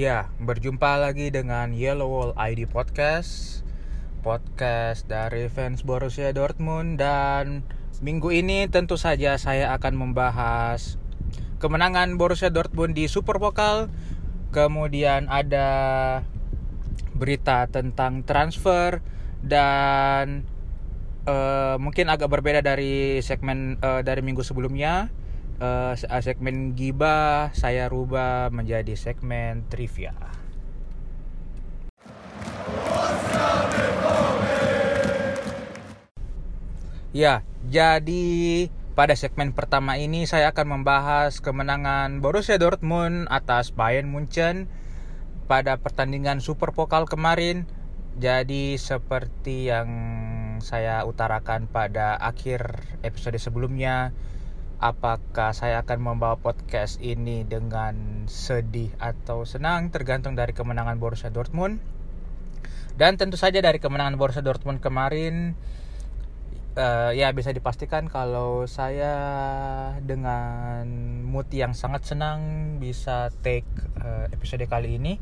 [0.00, 3.60] Ya, berjumpa lagi dengan Yellow Wall ID Podcast.
[4.24, 6.96] Podcast dari fans Borussia Dortmund.
[6.96, 7.68] Dan
[8.00, 10.96] minggu ini tentu saja saya akan membahas
[11.60, 13.92] Kemenangan Borussia Dortmund di Super Pokal.
[14.56, 15.68] Kemudian ada
[17.12, 19.04] berita tentang transfer.
[19.44, 20.48] Dan
[21.28, 25.12] uh, mungkin agak berbeda dari segmen uh, dari minggu sebelumnya
[25.60, 30.16] uh, segmen gibah saya rubah menjadi segmen trivia.
[37.10, 44.70] Ya, jadi pada segmen pertama ini saya akan membahas kemenangan Borussia Dortmund atas Bayern Munchen
[45.50, 47.66] pada pertandingan Super Pokal kemarin.
[48.14, 49.90] Jadi seperti yang
[50.62, 54.14] saya utarakan pada akhir episode sebelumnya,
[54.80, 61.84] apakah saya akan membawa podcast ini dengan sedih atau senang tergantung dari kemenangan Borussia Dortmund.
[62.96, 65.52] Dan tentu saja dari kemenangan Borussia Dortmund kemarin
[66.80, 69.14] uh, ya bisa dipastikan kalau saya
[70.00, 70.88] dengan
[71.28, 72.40] mood yang sangat senang
[72.80, 73.68] bisa take
[74.00, 75.20] uh, episode kali ini.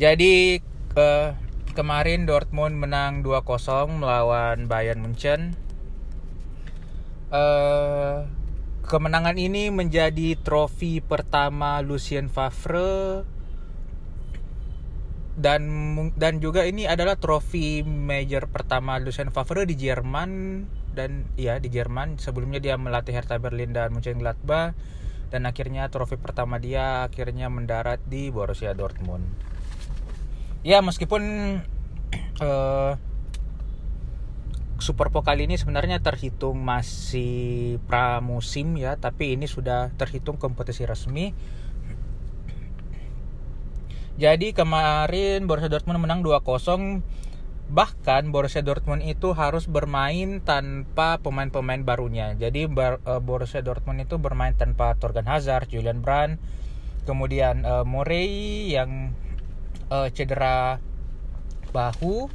[0.00, 0.64] Jadi
[0.96, 1.36] uh,
[1.76, 5.69] kemarin Dortmund menang 2-0 melawan Bayern Munchen
[7.30, 8.26] Uh,
[8.82, 13.22] kemenangan ini menjadi trofi pertama Lucien Favre.
[15.40, 15.62] Dan
[16.18, 20.30] dan juga ini adalah trofi major pertama Lucien Favre di Jerman.
[20.90, 22.18] Dan ya di Jerman.
[22.18, 24.74] Sebelumnya dia melatih Hertha Berlin dan Mönchengladbach.
[25.30, 29.22] Dan akhirnya trofi pertama dia akhirnya mendarat di Borussia Dortmund.
[30.66, 31.22] Ya meskipun
[32.42, 32.98] uh,
[34.80, 41.36] Super Pokal ini sebenarnya terhitung masih pramusim ya, tapi ini sudah terhitung kompetisi resmi.
[44.20, 47.00] Jadi kemarin Borussia Dortmund menang 2-0
[47.70, 52.34] bahkan Borussia Dortmund itu harus bermain tanpa pemain-pemain barunya.
[52.34, 56.36] Jadi eh, Borussia Dortmund itu bermain tanpa Torgan Hazard, Julian Brand,
[57.06, 59.14] kemudian uh, Murray yang
[59.88, 60.82] uh, cedera
[61.70, 62.28] bahu,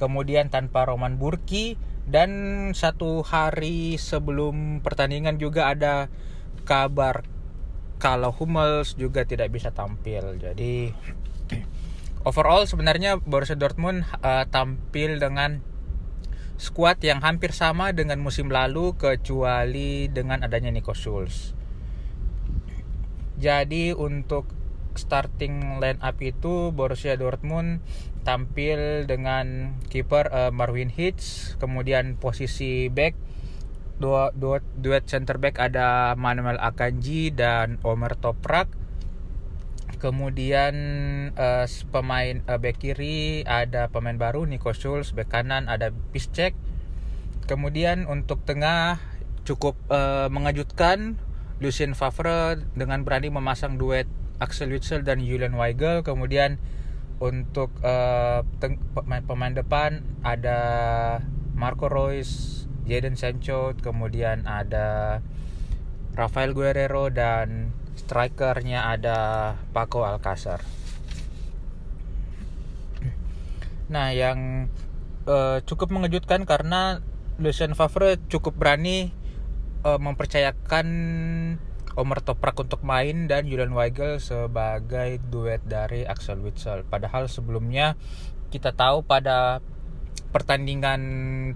[0.00, 1.76] kemudian tanpa Roman Burki
[2.08, 2.30] dan
[2.72, 6.08] satu hari sebelum pertandingan juga ada
[6.64, 7.20] kabar
[8.00, 10.40] kalau Hummels juga tidak bisa tampil.
[10.40, 10.96] Jadi
[12.24, 15.60] overall sebenarnya Borussia Dortmund uh, tampil dengan
[16.58, 21.54] skuad yang hampir sama dengan musim lalu kecuali dengan adanya Nico Schulz.
[23.38, 24.50] Jadi untuk
[24.98, 27.78] starting line up itu Borussia Dortmund
[28.26, 33.14] tampil dengan kiper uh, Marvin Hitz, kemudian posisi back
[33.96, 38.68] dua, dua duet center back ada Manuel Akanji dan Omer Toprak.
[39.98, 40.74] Kemudian
[41.34, 46.54] uh, pemain uh, back kiri ada pemain baru Nico Schulz, back kanan ada Piszczek.
[47.50, 49.02] Kemudian untuk tengah
[49.42, 51.18] cukup uh, mengejutkan
[51.58, 54.06] Lucien Favre dengan berani memasang duet
[54.38, 56.62] Axel Witsel dan Julian Weigel kemudian
[57.18, 58.46] untuk uh,
[58.94, 60.60] pemain pemain depan ada
[61.58, 65.18] Marco Reus, Jadon Sancho, kemudian ada
[66.14, 69.18] Rafael Guerrero dan strikernya ada
[69.74, 70.62] Paco Alcacer.
[73.90, 74.70] Nah, yang
[75.26, 77.02] uh, cukup mengejutkan karena
[77.42, 79.10] Lucien Favre cukup berani
[79.82, 80.86] uh, mempercayakan
[81.98, 86.86] Omer Toprak untuk main dan Julian Weigel sebagai duet dari Axel Witsel.
[86.86, 87.98] Padahal sebelumnya
[88.54, 89.58] kita tahu pada
[90.30, 91.02] pertandingan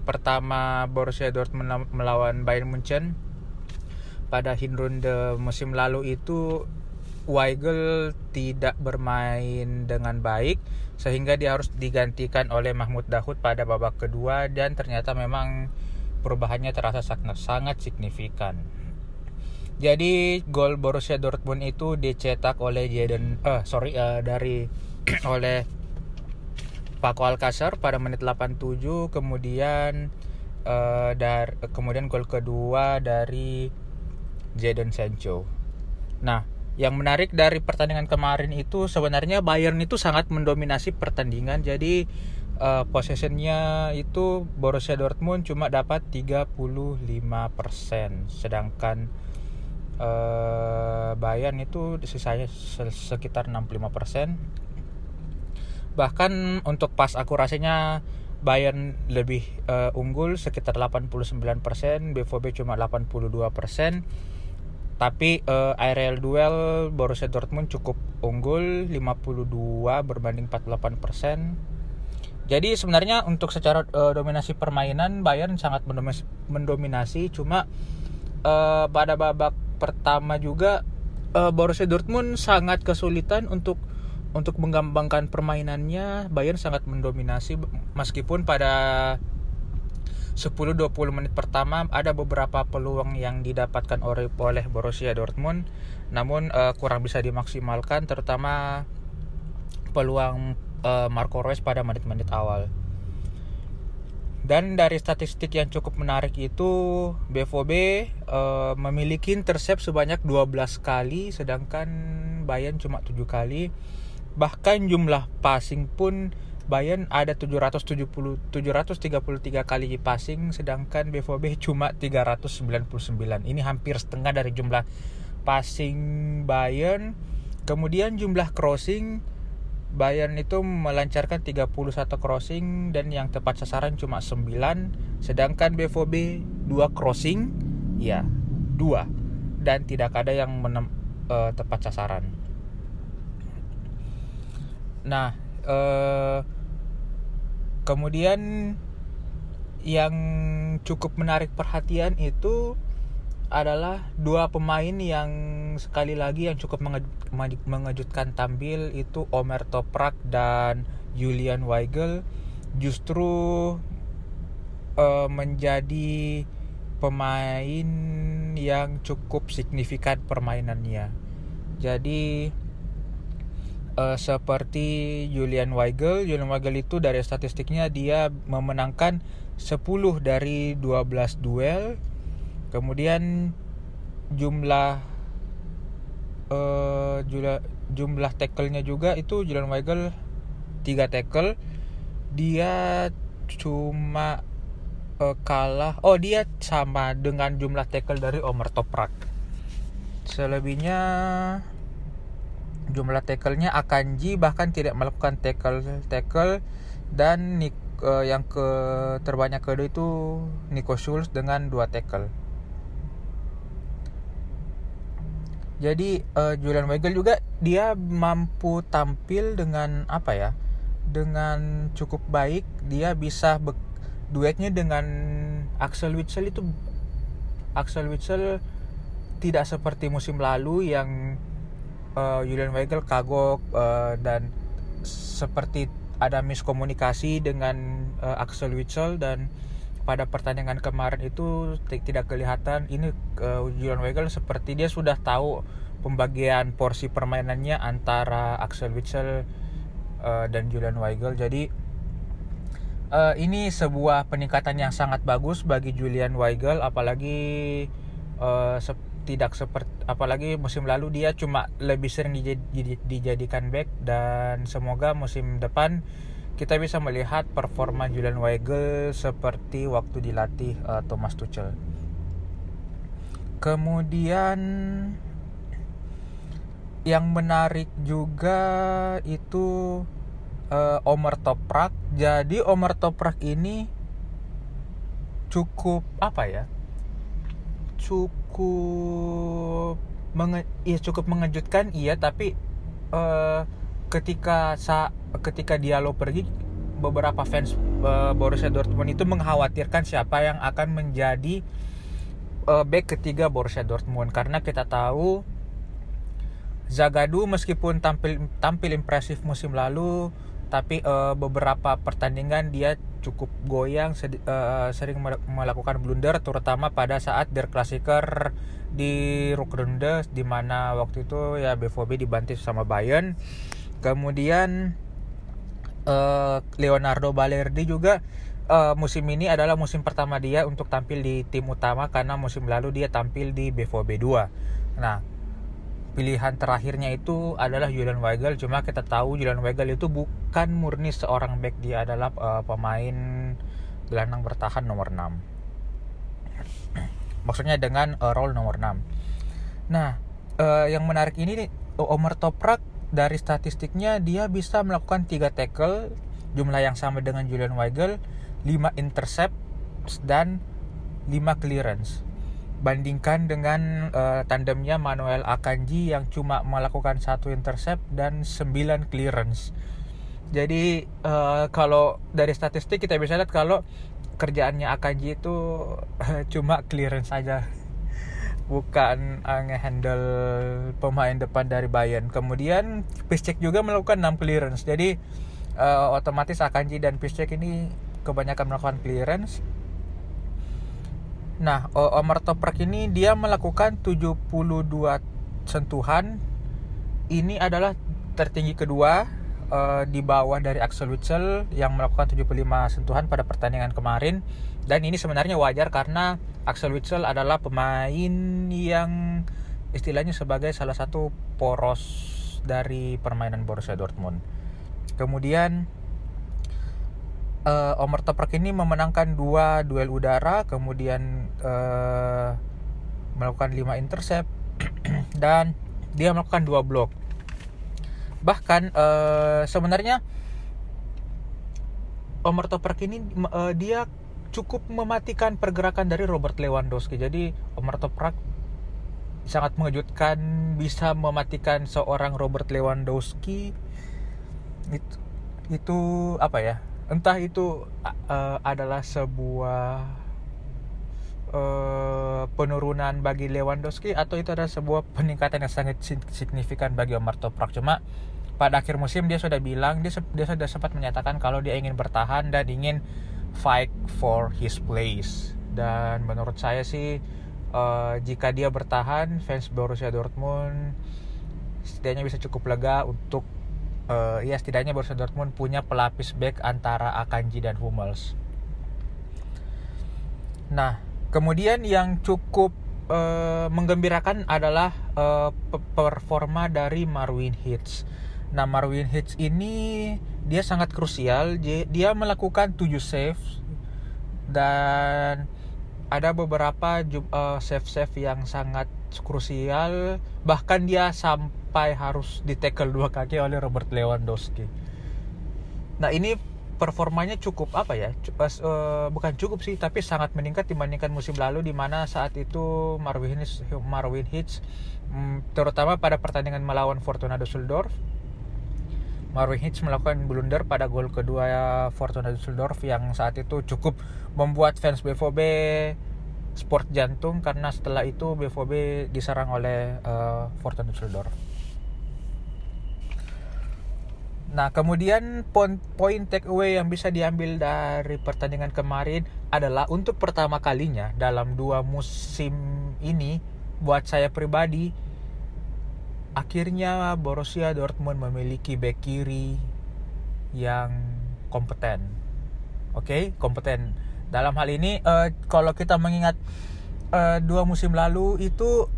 [0.03, 3.15] pertama Borussia Dortmund melawan Bayern Munchen
[4.27, 6.67] pada Hinrunde musim lalu itu
[7.23, 10.59] Weigel tidak bermain dengan baik
[10.99, 15.71] sehingga dia harus digantikan oleh Mahmud Dahoud pada babak kedua dan ternyata memang
[16.19, 16.99] perubahannya terasa
[17.39, 18.82] sangat signifikan.
[19.81, 24.69] Jadi gol Borussia Dortmund itu dicetak oleh Jadon eh sorry uh, dari
[25.33, 25.65] oleh
[27.03, 30.07] Paco Alcacer pada menit 87 kemudian
[30.63, 33.67] uh, dar kemudian gol kedua dari
[34.55, 35.43] Jadon Sancho.
[36.23, 36.47] Nah,
[36.79, 41.61] yang menarik dari pertandingan kemarin itu sebenarnya Bayern itu sangat mendominasi pertandingan.
[41.61, 42.07] Jadi
[42.57, 46.55] uh, possessionnya itu Borussia Dortmund cuma dapat 35%,
[48.29, 49.11] sedangkan
[50.03, 52.51] uh, Bayern itu sisanya
[52.91, 54.35] sekitar 65%
[55.95, 58.03] bahkan untuk pas akurasinya
[58.43, 61.31] Bayern lebih uh, unggul sekitar 89%
[62.11, 63.23] BVB cuma 82%
[65.03, 69.49] tapi uh, aerial duel Borussia Dortmund cukup unggul 52
[70.05, 72.47] berbanding 48%.
[72.47, 77.29] Jadi sebenarnya untuk secara uh, dominasi permainan Bayern sangat mendominasi, mendominasi.
[77.35, 77.67] Cuma
[78.47, 80.87] uh, pada babak pertama juga
[81.35, 83.75] uh, Borussia Dortmund sangat kesulitan untuk
[84.31, 86.31] untuk mengembangkan permainannya.
[86.31, 87.59] Bayern sangat mendominasi
[87.99, 89.19] meskipun pada
[90.33, 95.67] 10-20 menit pertama ada beberapa peluang yang didapatkan oleh, oleh Borussia Dortmund
[96.09, 98.85] namun uh, kurang bisa dimaksimalkan terutama
[99.93, 102.69] peluang uh, Marco Reus pada menit-menit awal.
[104.43, 106.71] Dan dari statistik yang cukup menarik itu
[107.31, 107.71] BVB
[108.27, 111.87] uh, memiliki intercept sebanyak 12 kali sedangkan
[112.43, 113.71] Bayern cuma 7 kali.
[114.35, 116.35] Bahkan jumlah passing pun
[116.67, 118.07] Bayern ada 770
[118.51, 123.47] 733 kali passing sedangkan BVB cuma 399.
[123.47, 124.83] Ini hampir setengah dari jumlah
[125.47, 125.97] passing
[126.43, 127.15] Bayern.
[127.63, 129.23] Kemudian jumlah crossing
[129.93, 131.69] Bayern itu melancarkan 31
[132.17, 134.49] crossing dan yang tepat sasaran cuma 9
[135.21, 137.53] sedangkan BVB 2 crossing
[138.01, 140.89] ya 2 dan tidak ada yang menem,
[141.29, 142.25] uh, tepat sasaran.
[145.05, 145.37] Nah,
[145.69, 146.41] uh,
[147.85, 148.73] kemudian
[149.83, 150.15] yang
[150.87, 152.79] cukup menarik perhatian itu
[153.53, 155.29] adalah dua pemain yang
[155.77, 156.81] sekali lagi yang cukup
[157.69, 162.25] mengejutkan tampil itu Omer Toprak dan Julian Weigel
[162.81, 163.29] justru
[164.97, 166.49] uh, menjadi
[166.97, 167.89] pemain
[168.57, 171.13] yang cukup signifikan permainannya.
[171.77, 172.49] Jadi
[173.97, 176.25] uh, seperti Julian Weigel.
[176.25, 179.21] Julian Weigel itu dari statistiknya dia memenangkan
[179.59, 179.77] 10
[180.23, 181.99] dari 12 duel.
[182.73, 183.53] Kemudian
[184.33, 184.97] jumlah
[186.49, 187.61] uh, jumlah
[187.93, 190.09] jumlah tackle-nya juga itu Julian Weigel
[190.81, 191.53] 3 tackle.
[192.33, 192.73] Dia
[193.61, 194.41] cuma
[195.21, 196.01] uh, kalah.
[196.01, 199.13] Oh, dia sama dengan jumlah tackle dari Omer Toprak.
[200.25, 200.99] Selebihnya
[202.89, 206.59] jumlah tackle-nya Akanji bahkan tidak melakukan tackle tackle
[207.13, 208.67] dan Nik, uh, yang ke
[209.21, 210.07] terbanyak kedua itu
[210.73, 212.42] Nico Schulz dengan dua tackle.
[215.81, 220.51] Jadi uh, Julian Weigel juga dia mampu tampil dengan apa ya?
[221.09, 223.57] Dengan cukup baik, dia bisa
[224.33, 225.05] duetnya dengan
[225.77, 226.65] Axel Witsel itu
[227.73, 228.61] Axel Witsel
[229.41, 231.37] tidak seperti musim lalu yang
[232.15, 234.49] uh, Julian Weigel kagok uh, dan
[235.03, 235.91] seperti
[236.21, 239.51] ada miskomunikasi dengan uh, Axel Witsel dan
[240.03, 242.91] pada pertandingan kemarin itu tidak kelihatan.
[242.91, 245.63] Ini uh, Julian Weigel seperti dia sudah tahu
[246.03, 249.47] pembagian porsi permainannya antara Axel Witsel
[250.19, 251.71] uh, dan Julian Weigel jadi
[253.15, 257.87] uh, ini sebuah peningkatan yang sangat bagus bagi Julian Weigel apalagi
[258.43, 258.83] uh,
[259.23, 262.35] tidak seperti apalagi musim lalu dia cuma lebih sering
[263.07, 266.03] dijadikan back dan semoga musim depan
[266.53, 271.73] kita bisa melihat performa Julian Weigel seperti waktu dilatih uh, Thomas Tuchel.
[273.63, 274.59] Kemudian
[277.03, 278.61] yang menarik juga
[279.25, 280.01] itu
[280.71, 281.91] uh, Omar Toprak.
[282.15, 283.89] Jadi Omar Toprak ini
[285.49, 286.63] cukup apa ya?
[288.03, 289.95] cukup
[290.35, 292.51] menge ya cukup mengejutkan iya tapi
[293.15, 293.63] uh,
[294.11, 296.45] ketika sa ketika dia lo pergi
[297.01, 297.75] beberapa fans
[298.05, 301.65] uh, Borussia Dortmund itu mengkhawatirkan siapa yang akan menjadi
[302.69, 304.31] uh, back ketiga Borussia Dortmund.
[304.31, 305.43] Karena kita tahu
[306.87, 310.29] Zagadu meskipun tampil tampil impresif musim lalu
[310.67, 314.11] tapi uh, beberapa pertandingan dia cukup goyang
[314.91, 318.51] sering melakukan blunder terutama pada saat der Klassiker
[318.93, 323.33] di Rukrunde di mana waktu itu ya BVB dibanting sama Bayern.
[324.03, 324.99] Kemudian
[326.05, 328.23] uh, Leonardo Balerdi juga
[328.71, 332.91] uh, musim ini adalah musim pertama dia untuk tampil di tim utama karena musim lalu
[332.91, 335.25] dia tampil di BVB 2 nah
[336.13, 338.53] pilihan terakhirnya itu adalah Julian Weigel.
[338.61, 341.81] Cuma kita tahu Julian Weigel itu bukan murni seorang back.
[341.81, 343.17] Dia adalah uh, pemain
[344.13, 345.41] gelandang bertahan nomor 6
[347.49, 350.21] maksudnya dengan uh, role nomor 6 nah
[350.61, 351.65] uh, yang menarik ini
[351.97, 352.81] Omar Toprak
[353.13, 356.09] dari statistiknya dia bisa melakukan 3 tackle
[356.57, 358.17] jumlah yang sama dengan Julian Weigel
[358.65, 359.53] 5 intercept
[360.25, 360.57] dan
[361.29, 362.25] 5 clearance
[362.83, 369.71] bandingkan dengan uh, tandemnya Manuel Akanji yang cuma melakukan satu intercept dan 9 clearance.
[370.51, 373.87] Jadi uh, kalau dari statistik kita bisa lihat kalau
[374.35, 375.55] kerjaannya Akanji itu
[375.95, 377.63] uh, cuma clearance saja.
[378.73, 380.25] Bukan uh, ngehandle
[380.97, 382.33] pemain depan dari Bayern.
[382.33, 384.81] Kemudian Piszczek juga melakukan 6 clearance.
[384.81, 385.21] Jadi
[385.77, 387.93] uh, otomatis Akanji dan Piszczek ini
[388.25, 389.61] kebanyakan melakukan clearance
[391.61, 394.51] Nah, Omar Toprak ini dia melakukan 72
[395.69, 396.41] sentuhan.
[397.29, 397.93] Ini adalah
[398.33, 399.23] tertinggi kedua
[399.69, 402.49] uh, di bawah dari Axel Witsel yang melakukan 75
[402.89, 404.41] sentuhan pada pertandingan kemarin.
[404.83, 408.33] Dan ini sebenarnya wajar karena Axel Witsel adalah pemain
[408.71, 409.43] yang
[409.91, 411.27] istilahnya sebagai salah satu
[411.59, 412.01] poros
[412.63, 414.39] dari permainan Borussia Dortmund.
[415.19, 415.91] Kemudian
[417.67, 422.55] uh, Omar Toprak ini memenangkan dua duel udara, kemudian uh,
[423.35, 424.47] melakukan lima intercept
[425.43, 425.75] dan
[426.15, 427.11] dia melakukan dua blok.
[428.39, 430.23] Bahkan uh, sebenarnya
[432.47, 433.19] Omar Toprak ini
[433.51, 434.07] uh, dia
[434.53, 437.17] cukup mematikan pergerakan dari Robert Lewandowski.
[437.17, 438.37] Jadi Omar Toprak
[439.43, 440.39] sangat mengejutkan
[440.79, 443.73] bisa mematikan seorang Robert Lewandowski.
[444.93, 445.15] Itu
[445.73, 445.99] itu
[446.37, 446.75] apa ya?
[447.09, 450.05] Entah itu uh, adalah sebuah
[451.51, 455.99] uh, penurunan bagi Lewandowski atau itu adalah sebuah peningkatan yang sangat
[456.31, 457.73] signifikan bagi Omar Toprak.
[457.73, 457.99] Cuma
[458.55, 462.53] pada akhir musim dia sudah bilang dia dia sudah sempat menyatakan kalau dia ingin bertahan
[462.53, 463.01] dan ingin
[463.53, 467.17] fight for his place dan menurut saya sih
[467.73, 470.93] uh, jika dia bertahan fans Borussia Dortmund
[471.83, 473.43] setidaknya bisa cukup lega untuk
[474.07, 478.35] uh, ya setidaknya Borussia Dortmund punya pelapis back antara Akanji dan Hummels.
[480.73, 480.97] Nah,
[481.29, 482.73] kemudian yang cukup
[483.11, 485.51] uh, menggembirakan adalah uh,
[485.93, 488.07] performa dari Marwin Hitz.
[488.53, 491.57] Nah, Marwin Hitz ini dia sangat krusial.
[491.63, 493.41] Dia melakukan 7 save
[494.45, 495.49] dan
[496.13, 497.01] ada beberapa
[497.33, 498.85] uh, save-save yang sangat
[499.25, 500.21] krusial.
[500.45, 504.69] Bahkan dia sampai harus di tackle dua kaki oleh Robert Lewandowski.
[505.97, 506.37] Nah ini
[506.77, 508.13] performanya cukup apa ya?
[508.61, 514.29] Uh, bukan cukup sih tapi sangat meningkat dibandingkan musim lalu di mana saat itu Marwin
[514.29, 514.61] Hitz
[515.09, 517.89] um, terutama pada pertandingan melawan Fortuna Düsseldorf
[519.33, 523.97] Marwin Hitz melakukan blunder pada gol kedua Fortuna Düsseldorf yang saat itu cukup
[524.37, 525.39] membuat fans BVB
[526.53, 531.33] sport jantung karena setelah itu BVB diserang oleh uh, Fortuna Düsseldorf.
[534.53, 540.61] Nah, kemudian poin, poin take away yang bisa diambil dari pertandingan kemarin adalah untuk pertama
[540.61, 542.53] kalinya dalam dua musim
[543.01, 543.41] ini
[543.81, 544.93] buat saya pribadi
[546.33, 549.57] akhirnya Borussia Dortmund memiliki back kiri
[550.53, 550.93] yang
[551.49, 552.01] kompeten.
[552.93, 553.23] Oke, okay?
[553.41, 553.93] kompeten.
[554.29, 556.37] Dalam hal ini uh, kalau kita mengingat
[557.13, 558.89] uh, dua musim lalu itu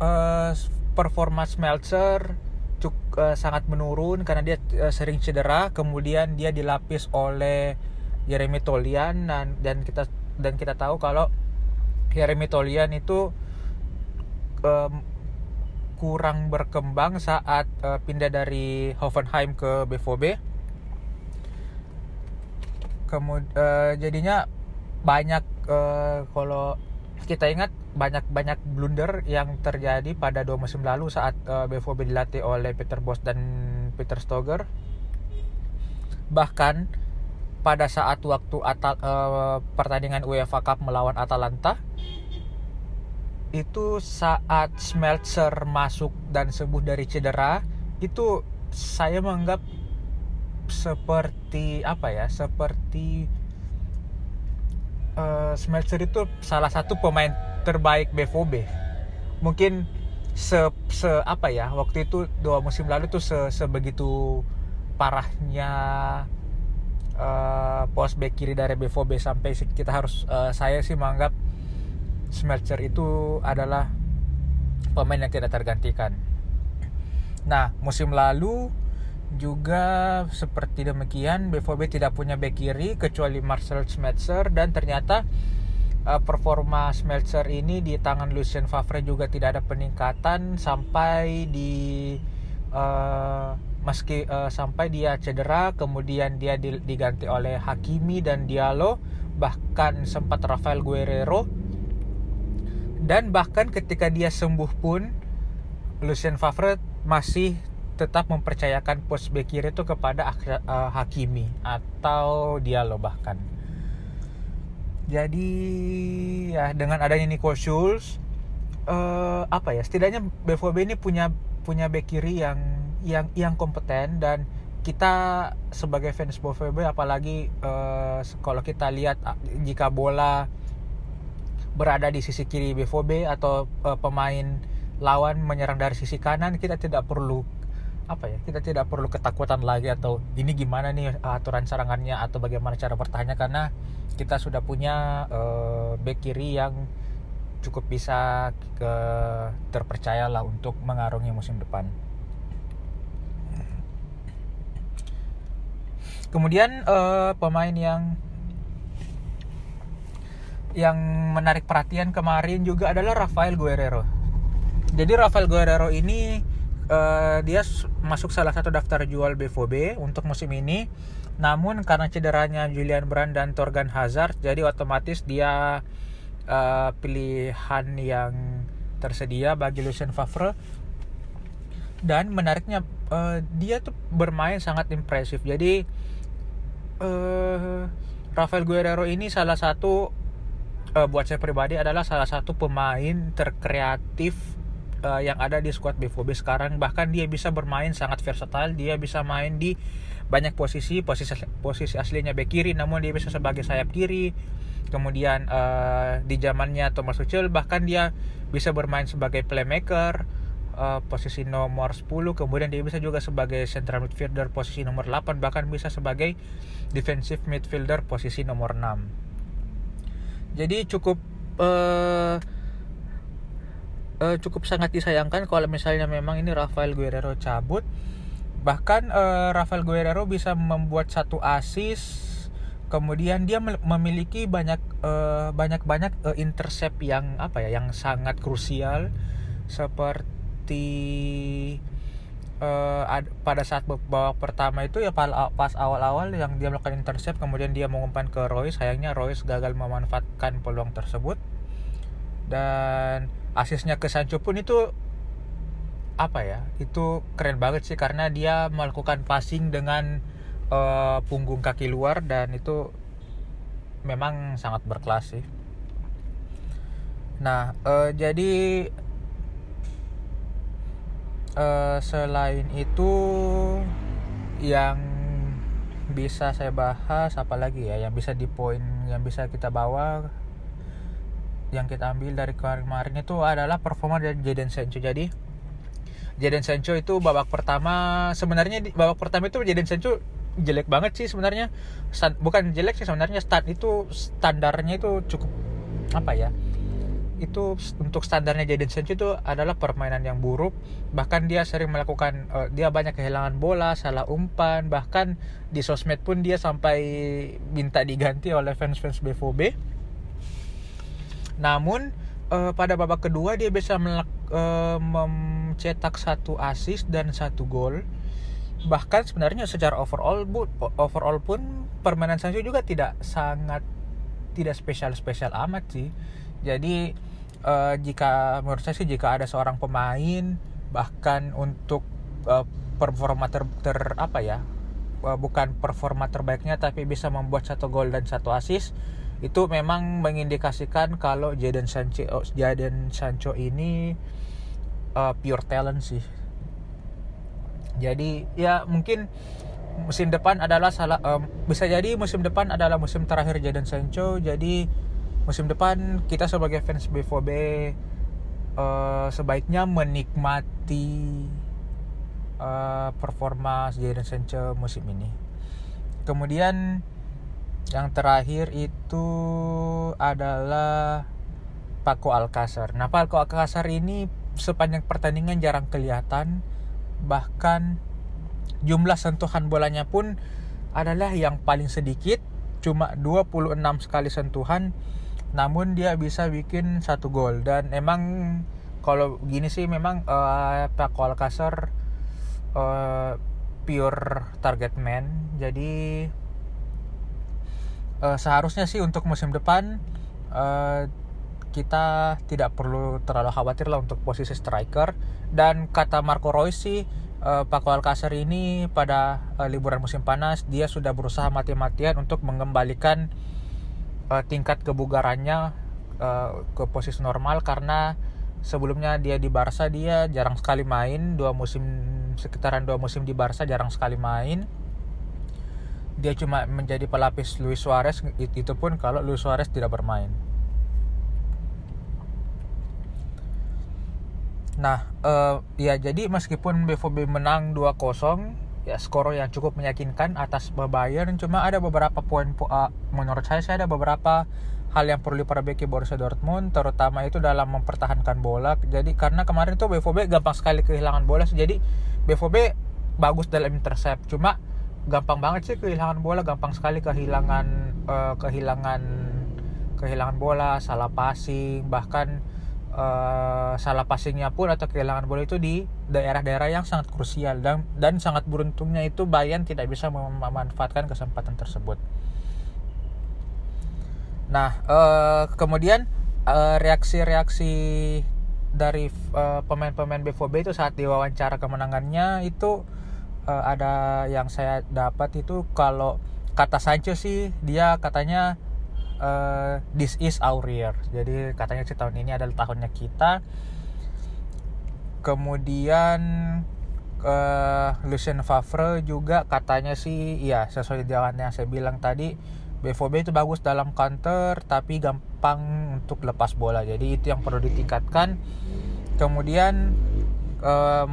[0.00, 0.52] uh,
[0.96, 2.36] performa Smeltzer
[2.80, 7.76] cuk, uh, sangat menurun karena dia uh, sering cedera, kemudian dia dilapis oleh
[8.24, 10.08] Jeremy Tolian dan dan kita
[10.40, 11.28] dan kita tahu kalau
[12.16, 13.32] Jeremy Tolian itu
[16.04, 20.36] kurang berkembang saat uh, pindah dari Hoffenheim ke BVB.
[23.08, 24.44] Kemudian uh, jadinya
[25.00, 26.76] banyak uh, kalau
[27.24, 32.44] kita ingat banyak banyak blunder yang terjadi pada dua musim lalu saat uh, BVB dilatih
[32.44, 33.40] oleh Peter Bos dan
[33.96, 34.68] Peter Stoger.
[36.28, 37.00] Bahkan
[37.64, 41.80] pada saat waktu Atal, uh, pertandingan UEFA Cup melawan Atalanta
[43.54, 47.62] itu saat Smeltzer masuk dan sembuh dari cedera
[48.02, 48.42] itu
[48.74, 49.62] saya menganggap
[50.66, 53.30] seperti apa ya seperti
[55.14, 57.30] uh, Smeltzer itu salah satu pemain
[57.62, 58.66] terbaik BVB
[59.38, 59.86] mungkin
[60.34, 60.58] se,
[60.90, 64.42] se apa ya waktu itu dua musim lalu tuh se, sebegitu
[64.98, 65.70] parahnya
[67.14, 71.30] uh, pos back kiri dari BVB sampai kita harus uh, saya sih menganggap
[72.30, 73.90] Smeltzer itu adalah
[74.94, 76.14] pemain yang tidak tergantikan.
[77.44, 78.72] Nah, musim lalu
[79.34, 85.26] juga seperti demikian BVB tidak punya back kiri kecuali Marcel Smeltzer dan ternyata
[86.06, 92.14] uh, performa Smeltzer ini di tangan Lucien Favre juga tidak ada peningkatan sampai di
[92.70, 98.96] uh, meski uh, sampai dia cedera kemudian dia diganti oleh Hakimi dan Diallo
[99.34, 101.44] bahkan sempat Rafael Guerrero
[103.04, 105.12] dan bahkan ketika dia sembuh pun
[106.00, 107.52] Lucien Favre masih
[108.00, 110.26] tetap mempercayakan pos bek kiri itu kepada
[110.66, 113.38] uh, Hakimi atau Diallo bahkan.
[115.04, 115.48] Jadi
[116.56, 118.16] ya dengan adanya Nico Schulz
[118.88, 121.28] uh, apa ya setidaknya BVB ini punya
[121.62, 122.58] punya bek kiri yang
[123.04, 124.48] yang yang kompeten dan
[124.80, 125.12] kita
[125.70, 129.20] sebagai fans BVB apalagi uh, kalau kita lihat
[129.62, 130.48] jika bola
[131.74, 134.62] berada di sisi kiri BVB atau uh, pemain
[135.02, 137.42] lawan menyerang dari sisi kanan kita tidak perlu
[138.04, 142.76] apa ya kita tidak perlu ketakutan lagi atau ini gimana nih aturan serangannya atau bagaimana
[142.76, 143.72] cara bertahannya karena
[144.14, 146.86] kita sudah punya uh, back kiri yang
[147.64, 148.94] cukup bisa ke
[149.72, 151.88] terpercaya lah untuk mengarungi musim depan.
[156.28, 158.20] Kemudian uh, pemain yang
[160.74, 160.98] yang
[161.34, 164.02] menarik perhatian kemarin juga adalah Rafael Guerrero.
[164.94, 166.42] Jadi Rafael Guerrero ini
[166.90, 167.62] uh, dia
[168.02, 170.90] masuk salah satu daftar jual BVB untuk musim ini.
[171.38, 175.82] Namun karena cederanya Julian Brand dan Torgan Hazard, jadi otomatis dia
[176.46, 178.62] uh, pilihan yang
[179.02, 180.54] tersedia bagi Lucien Favre.
[182.04, 185.42] Dan menariknya uh, dia tuh bermain sangat impresif.
[185.42, 185.82] Jadi
[187.02, 187.88] uh,
[188.34, 190.23] Rafael Guerrero ini salah satu
[190.94, 194.38] uh, buat saya pribadi adalah salah satu pemain terkreatif
[195.02, 196.78] uh, yang ada di squad BVB sekarang.
[196.78, 199.74] Bahkan dia bisa bermain sangat versatile dia bisa main di
[200.24, 204.32] banyak posisi posisi posisi aslinya bek kiri namun dia bisa sebagai sayap kiri.
[204.88, 208.14] Kemudian uh, di zamannya Thomas Tuchel bahkan dia
[208.54, 210.22] bisa bermain sebagai playmaker
[210.78, 212.06] uh, posisi nomor 10
[212.38, 216.38] kemudian dia bisa juga sebagai central midfielder posisi nomor 8 bahkan bisa sebagai
[216.94, 219.33] defensive midfielder posisi nomor 6
[220.54, 221.18] jadi cukup
[221.58, 222.38] uh,
[224.22, 227.82] uh, cukup sangat disayangkan kalau misalnya memang ini Rafael Guerrero cabut.
[228.64, 232.32] Bahkan uh, Rafael Guerrero bisa membuat satu asis
[232.88, 239.10] kemudian dia memiliki banyak uh, banyak banyak uh, intercept yang apa ya yang sangat krusial.
[239.66, 240.86] Seperti
[242.64, 247.76] uh, ad, pada saat babak pertama itu ya pas awal-awal yang dia melakukan intercept kemudian
[247.76, 251.36] dia mengumpan ke Royce sayangnya Royce gagal memanfaatkan peluang tersebut.
[252.48, 254.92] Dan asisnya ke Sancho pun itu
[256.14, 260.22] apa ya itu keren banget sih karena dia melakukan passing dengan
[260.70, 262.94] uh, punggung kaki luar dan itu
[264.06, 265.44] memang sangat berkelas sih.
[267.42, 268.86] Nah uh, jadi
[271.58, 273.12] uh, selain itu
[274.62, 274.98] yang
[276.14, 280.28] bisa saya bahas apalagi ya yang bisa di poin yang bisa kita bawa
[281.72, 285.02] yang kita ambil dari kemarin itu adalah performa dari Jadon Sancho.
[285.02, 285.26] Jadi
[286.38, 290.22] Jadon Sancho itu babak pertama sebenarnya di babak pertama itu Jadon Sancho
[290.54, 291.74] jelek banget sih sebenarnya.
[292.38, 295.50] Bukan jelek sih sebenarnya start itu standarnya itu cukup
[296.14, 296.54] apa ya
[297.42, 300.70] itu untuk standarnya Jadon Sancho itu adalah permainan yang buruk
[301.10, 305.34] bahkan dia sering melakukan uh, dia banyak kehilangan bola salah umpan bahkan
[305.74, 306.98] di sosmed pun dia sampai
[307.74, 309.74] minta diganti oleh fans-fans BVB
[311.58, 312.10] namun
[312.50, 318.02] uh, pada babak kedua dia bisa melak, uh, mencetak satu assist dan satu gol.
[318.84, 320.68] Bahkan sebenarnya secara overall bu,
[321.00, 323.80] overall pun permainan Sancho juga tidak sangat
[324.52, 326.08] tidak spesial-spesial amat sih.
[326.64, 327.12] Jadi
[327.64, 330.56] uh, jika menurut saya sih jika ada seorang pemain
[330.90, 332.02] bahkan untuk
[332.48, 332.64] uh,
[332.96, 334.62] performa ter, ter apa ya
[335.26, 338.94] uh, bukan performa terbaiknya tapi bisa membuat satu gol dan satu assist
[339.42, 342.24] itu memang mengindikasikan kalau Jadon Sancho
[342.54, 344.14] Jadon Sancho ini
[345.12, 346.22] uh, pure talent sih.
[348.00, 349.28] Jadi ya mungkin
[350.08, 354.40] musim depan adalah salah um, bisa jadi musim depan adalah musim terakhir Jadon Sancho.
[354.40, 354.88] Jadi
[355.44, 357.48] musim depan kita sebagai fans BVB
[358.80, 361.46] uh, sebaiknya menikmati
[362.58, 365.28] uh, performa Jadon Sancho musim ini.
[366.24, 367.04] Kemudian
[367.92, 369.26] yang terakhir itu
[370.16, 371.28] adalah
[372.04, 372.96] Paco Alcacer.
[372.96, 376.64] Nah, Paco Alcacer ini sepanjang pertandingan jarang kelihatan.
[377.24, 378.00] Bahkan
[378.84, 380.36] jumlah sentuhan bolanya pun
[380.92, 382.40] adalah yang paling sedikit,
[382.84, 384.96] cuma 26 sekali sentuhan.
[385.54, 388.20] Namun dia bisa bikin satu gol dan emang
[389.06, 391.94] kalau gini sih memang uh, Paco Alcacer
[392.74, 393.38] uh,
[393.86, 395.54] pure target man.
[395.62, 396.26] Jadi
[398.24, 400.02] uh, seharusnya sih untuk musim depan
[400.50, 401.06] uh,
[401.74, 405.18] kita tidak perlu terlalu khawatir lah untuk posisi striker
[405.50, 407.02] dan kata Marco Reus sih
[407.42, 413.34] uh, Paco Alcacer ini pada uh, liburan musim panas dia sudah berusaha mati-matian untuk mengembalikan
[414.30, 415.72] uh, tingkat kebugarannya
[416.20, 418.16] uh, ke posisi normal karena
[418.64, 421.36] sebelumnya dia di Barca dia jarang sekali main.
[421.36, 421.82] Dua musim
[422.40, 424.64] sekitaran dua musim di Barca jarang sekali main.
[426.14, 430.30] Dia cuma menjadi pelapis Luis Suarez itu pun kalau Luis Suarez tidak bermain.
[434.74, 441.40] Nah, uh, ya jadi meskipun BVB menang 2-0, ya skor yang cukup meyakinkan atas Bayern,
[441.40, 444.44] cuma ada beberapa poin uh, menurut saya saya ada beberapa
[444.94, 448.78] hal yang perlu diperbaiki Borussia Dortmund, terutama itu dalam mempertahankan bola.
[448.78, 451.82] Jadi karena kemarin itu BVB gampang sekali kehilangan bola, jadi
[452.28, 452.56] BVB
[453.18, 454.60] bagus dalam intercept, cuma
[455.10, 457.66] gampang banget sih kehilangan bola, gampang sekali kehilangan
[458.06, 459.02] uh, kehilangan
[459.98, 462.44] kehilangan bola, salah passing, bahkan
[462.94, 468.22] uh, salah passingnya pun atau kehilangan bola itu di daerah-daerah yang sangat krusial dan dan
[468.22, 471.98] sangat beruntungnya itu Bayern tidak bisa memanfaatkan kesempatan tersebut.
[474.48, 476.06] Nah, uh, kemudian
[476.46, 477.72] uh, reaksi-reaksi
[478.74, 479.06] dari
[479.70, 482.82] pemain-pemain uh, BVB itu saat diwawancara kemenangannya itu
[483.46, 486.18] uh, ada yang saya dapat itu kalau
[486.58, 488.58] kata Sancho sih dia katanya
[489.20, 490.94] uh, this is our year.
[491.10, 493.42] Jadi katanya sih tahun ini adalah tahunnya kita.
[495.24, 496.20] Kemudian
[497.24, 502.36] uh, Lucien Favre juga katanya sih ya sesuai dengan yang saya bilang tadi
[502.84, 505.60] BVB itu bagus dalam counter tapi gampang
[506.00, 506.84] untuk lepas bola.
[506.84, 508.36] Jadi itu yang perlu ditingkatkan.
[509.16, 509.96] Kemudian
[510.60, 511.08] uh,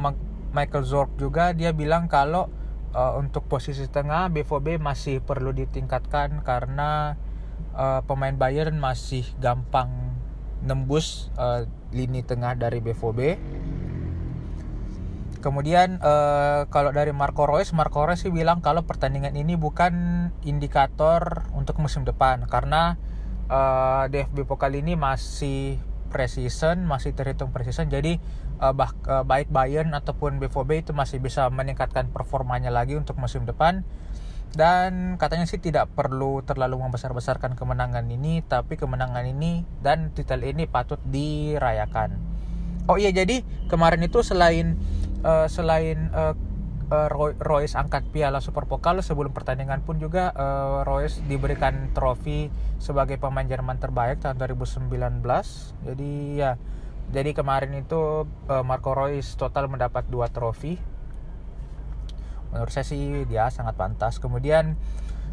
[0.52, 2.52] Michael Zorc juga dia bilang kalau
[2.92, 7.16] uh, untuk posisi tengah BVB masih perlu ditingkatkan karena
[7.76, 9.90] uh, pemain Bayern masih gampang
[10.62, 13.20] nembus uh, lini tengah dari BVB.
[15.42, 21.50] Kemudian uh, kalau dari Marco Reus, Marco Reus sih bilang kalau pertandingan ini bukan indikator
[21.50, 22.94] untuk musim depan karena
[23.50, 25.82] uh, DFB Pokal ini masih
[26.14, 27.90] preseason, masih terhitung preseason.
[27.90, 28.22] Jadi
[28.62, 33.42] uh, bah, uh, baik Bayern ataupun BVB itu masih bisa meningkatkan performanya lagi untuk musim
[33.42, 33.82] depan
[34.52, 40.68] dan katanya sih tidak perlu terlalu membesar-besarkan kemenangan ini tapi kemenangan ini dan titel ini
[40.68, 42.20] patut dirayakan.
[42.90, 43.40] Oh iya jadi
[43.72, 44.76] kemarin itu selain
[45.24, 46.36] uh, selain uh,
[46.92, 47.08] uh,
[47.40, 53.48] Royce angkat piala Super Pokal sebelum pertandingan pun juga uh, Royce diberikan trofi sebagai pemain
[53.48, 55.24] Jerman terbaik tahun 2019
[55.88, 56.52] jadi ya
[57.12, 60.76] jadi kemarin itu uh, Marco Royce total mendapat dua trofi
[62.52, 64.20] menurut saya sih dia sangat pantas.
[64.20, 64.76] Kemudian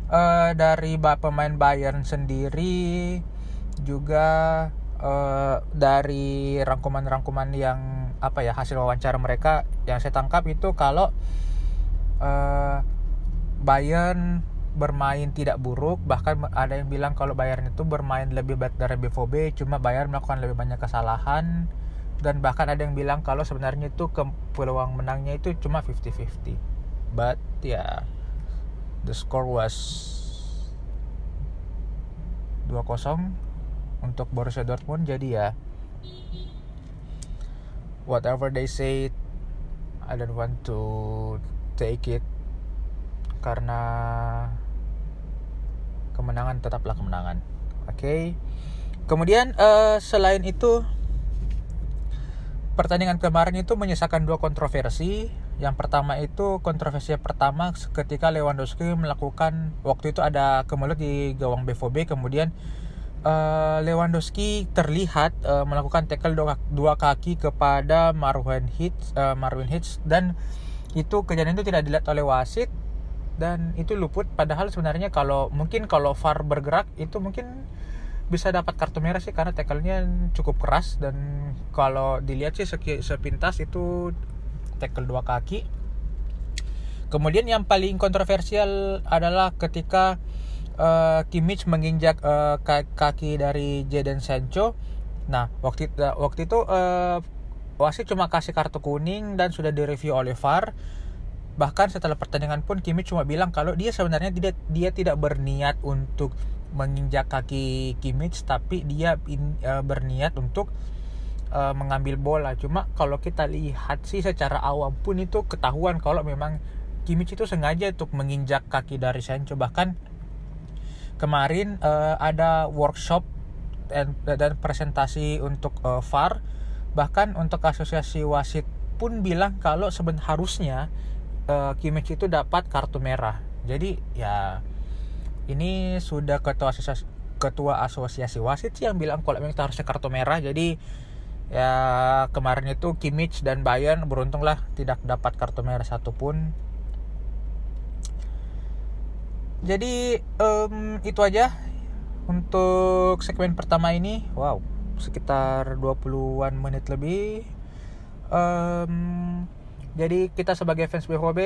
[0.09, 3.19] uh, dari pemain Bayern sendiri
[3.83, 4.27] juga
[4.99, 7.79] uh, dari rangkuman-rangkuman yang
[8.19, 11.15] apa ya hasil wawancara mereka yang saya tangkap itu kalau
[12.19, 12.83] uh,
[13.59, 14.43] Bayern
[14.79, 19.59] bermain tidak buruk bahkan ada yang bilang kalau Bayern itu bermain lebih baik dari BVB
[19.59, 21.67] cuma Bayern melakukan lebih banyak kesalahan.
[22.19, 26.78] Dan bahkan ada yang bilang kalau sebenarnya itu ke peluang menangnya itu cuma 50-50
[27.13, 28.05] but yeah
[29.03, 29.75] the score was
[32.69, 32.85] 2-0
[34.05, 35.09] untuk Borussia Dortmund.
[35.09, 35.57] Jadi ya
[38.05, 39.09] whatever they say
[40.05, 40.79] I don't want to
[41.77, 42.23] take it.
[43.41, 43.79] Karena
[46.13, 47.41] kemenangan tetaplah kemenangan.
[47.89, 47.97] Oke?
[47.97, 48.23] Okay?
[49.09, 50.85] kemudian uh, selain itu
[52.77, 60.15] pertandingan kemarin itu menyisakan dua kontroversi yang pertama itu kontroversi pertama ketika Lewandowski melakukan waktu
[60.15, 62.55] itu ada kemelut di gawang BVB kemudian
[63.27, 69.99] uh, Lewandowski terlihat uh, melakukan tackle dua, dua kaki kepada Marwin Hitz uh, Marwin Hitz
[70.07, 70.39] dan
[70.97, 72.71] itu kejadian itu tidak dilihat oleh wasit
[73.39, 74.27] dan itu luput.
[74.35, 77.69] Padahal sebenarnya kalau mungkin kalau VAR bergerak itu mungkin
[78.29, 80.05] bisa dapat kartu merah sih karena tackle-nya
[80.37, 81.17] cukup keras dan
[81.73, 82.69] kalau dilihat sih
[83.01, 84.13] sepintas itu
[84.79, 85.67] tackle dua kaki.
[87.09, 90.21] Kemudian yang paling kontroversial adalah ketika
[90.79, 92.61] uh, Kimmich menginjak uh,
[92.95, 94.77] kaki dari Jadon Sancho.
[95.27, 97.19] Nah, waktu uh, waktu itu uh,
[97.81, 100.71] wasit cuma kasih kartu kuning dan sudah direview oleh VAR.
[101.59, 106.31] Bahkan setelah pertandingan pun Kimmich cuma bilang kalau dia sebenarnya tidak dia tidak berniat untuk
[106.77, 110.69] menginjak kaki Kimmich tapi dia in, uh, berniat untuk
[111.53, 112.55] uh, mengambil bola.
[112.55, 116.61] Cuma kalau kita lihat sih secara awam pun itu ketahuan kalau memang
[117.07, 119.57] Kimmich itu sengaja untuk menginjak kaki dari Sancho.
[119.57, 119.97] Bahkan
[121.19, 123.27] kemarin uh, ada workshop
[123.91, 126.41] and, dan presentasi untuk uh, VAR
[126.93, 128.65] bahkan untuk asosiasi wasit
[128.97, 130.77] pun bilang kalau sebenarnya harusnya
[131.45, 134.65] uh, Kimmich itu dapat kartu merah jadi ya
[135.49, 137.05] ini sudah ketua asosiasi
[137.39, 140.75] ketua asosiasi wasit sih yang bilang kalau memang harusnya kartu merah jadi
[141.49, 141.71] ya
[142.29, 146.53] kemarin itu Kimmich dan Bayern beruntunglah tidak dapat kartu merah satupun.
[149.65, 151.51] Jadi um, itu aja
[152.29, 154.23] untuk segmen pertama ini.
[154.37, 157.47] Wow sekitar 20-an menit lebih.
[158.29, 159.47] Um,
[159.97, 161.39] jadi kita sebagai fans BVB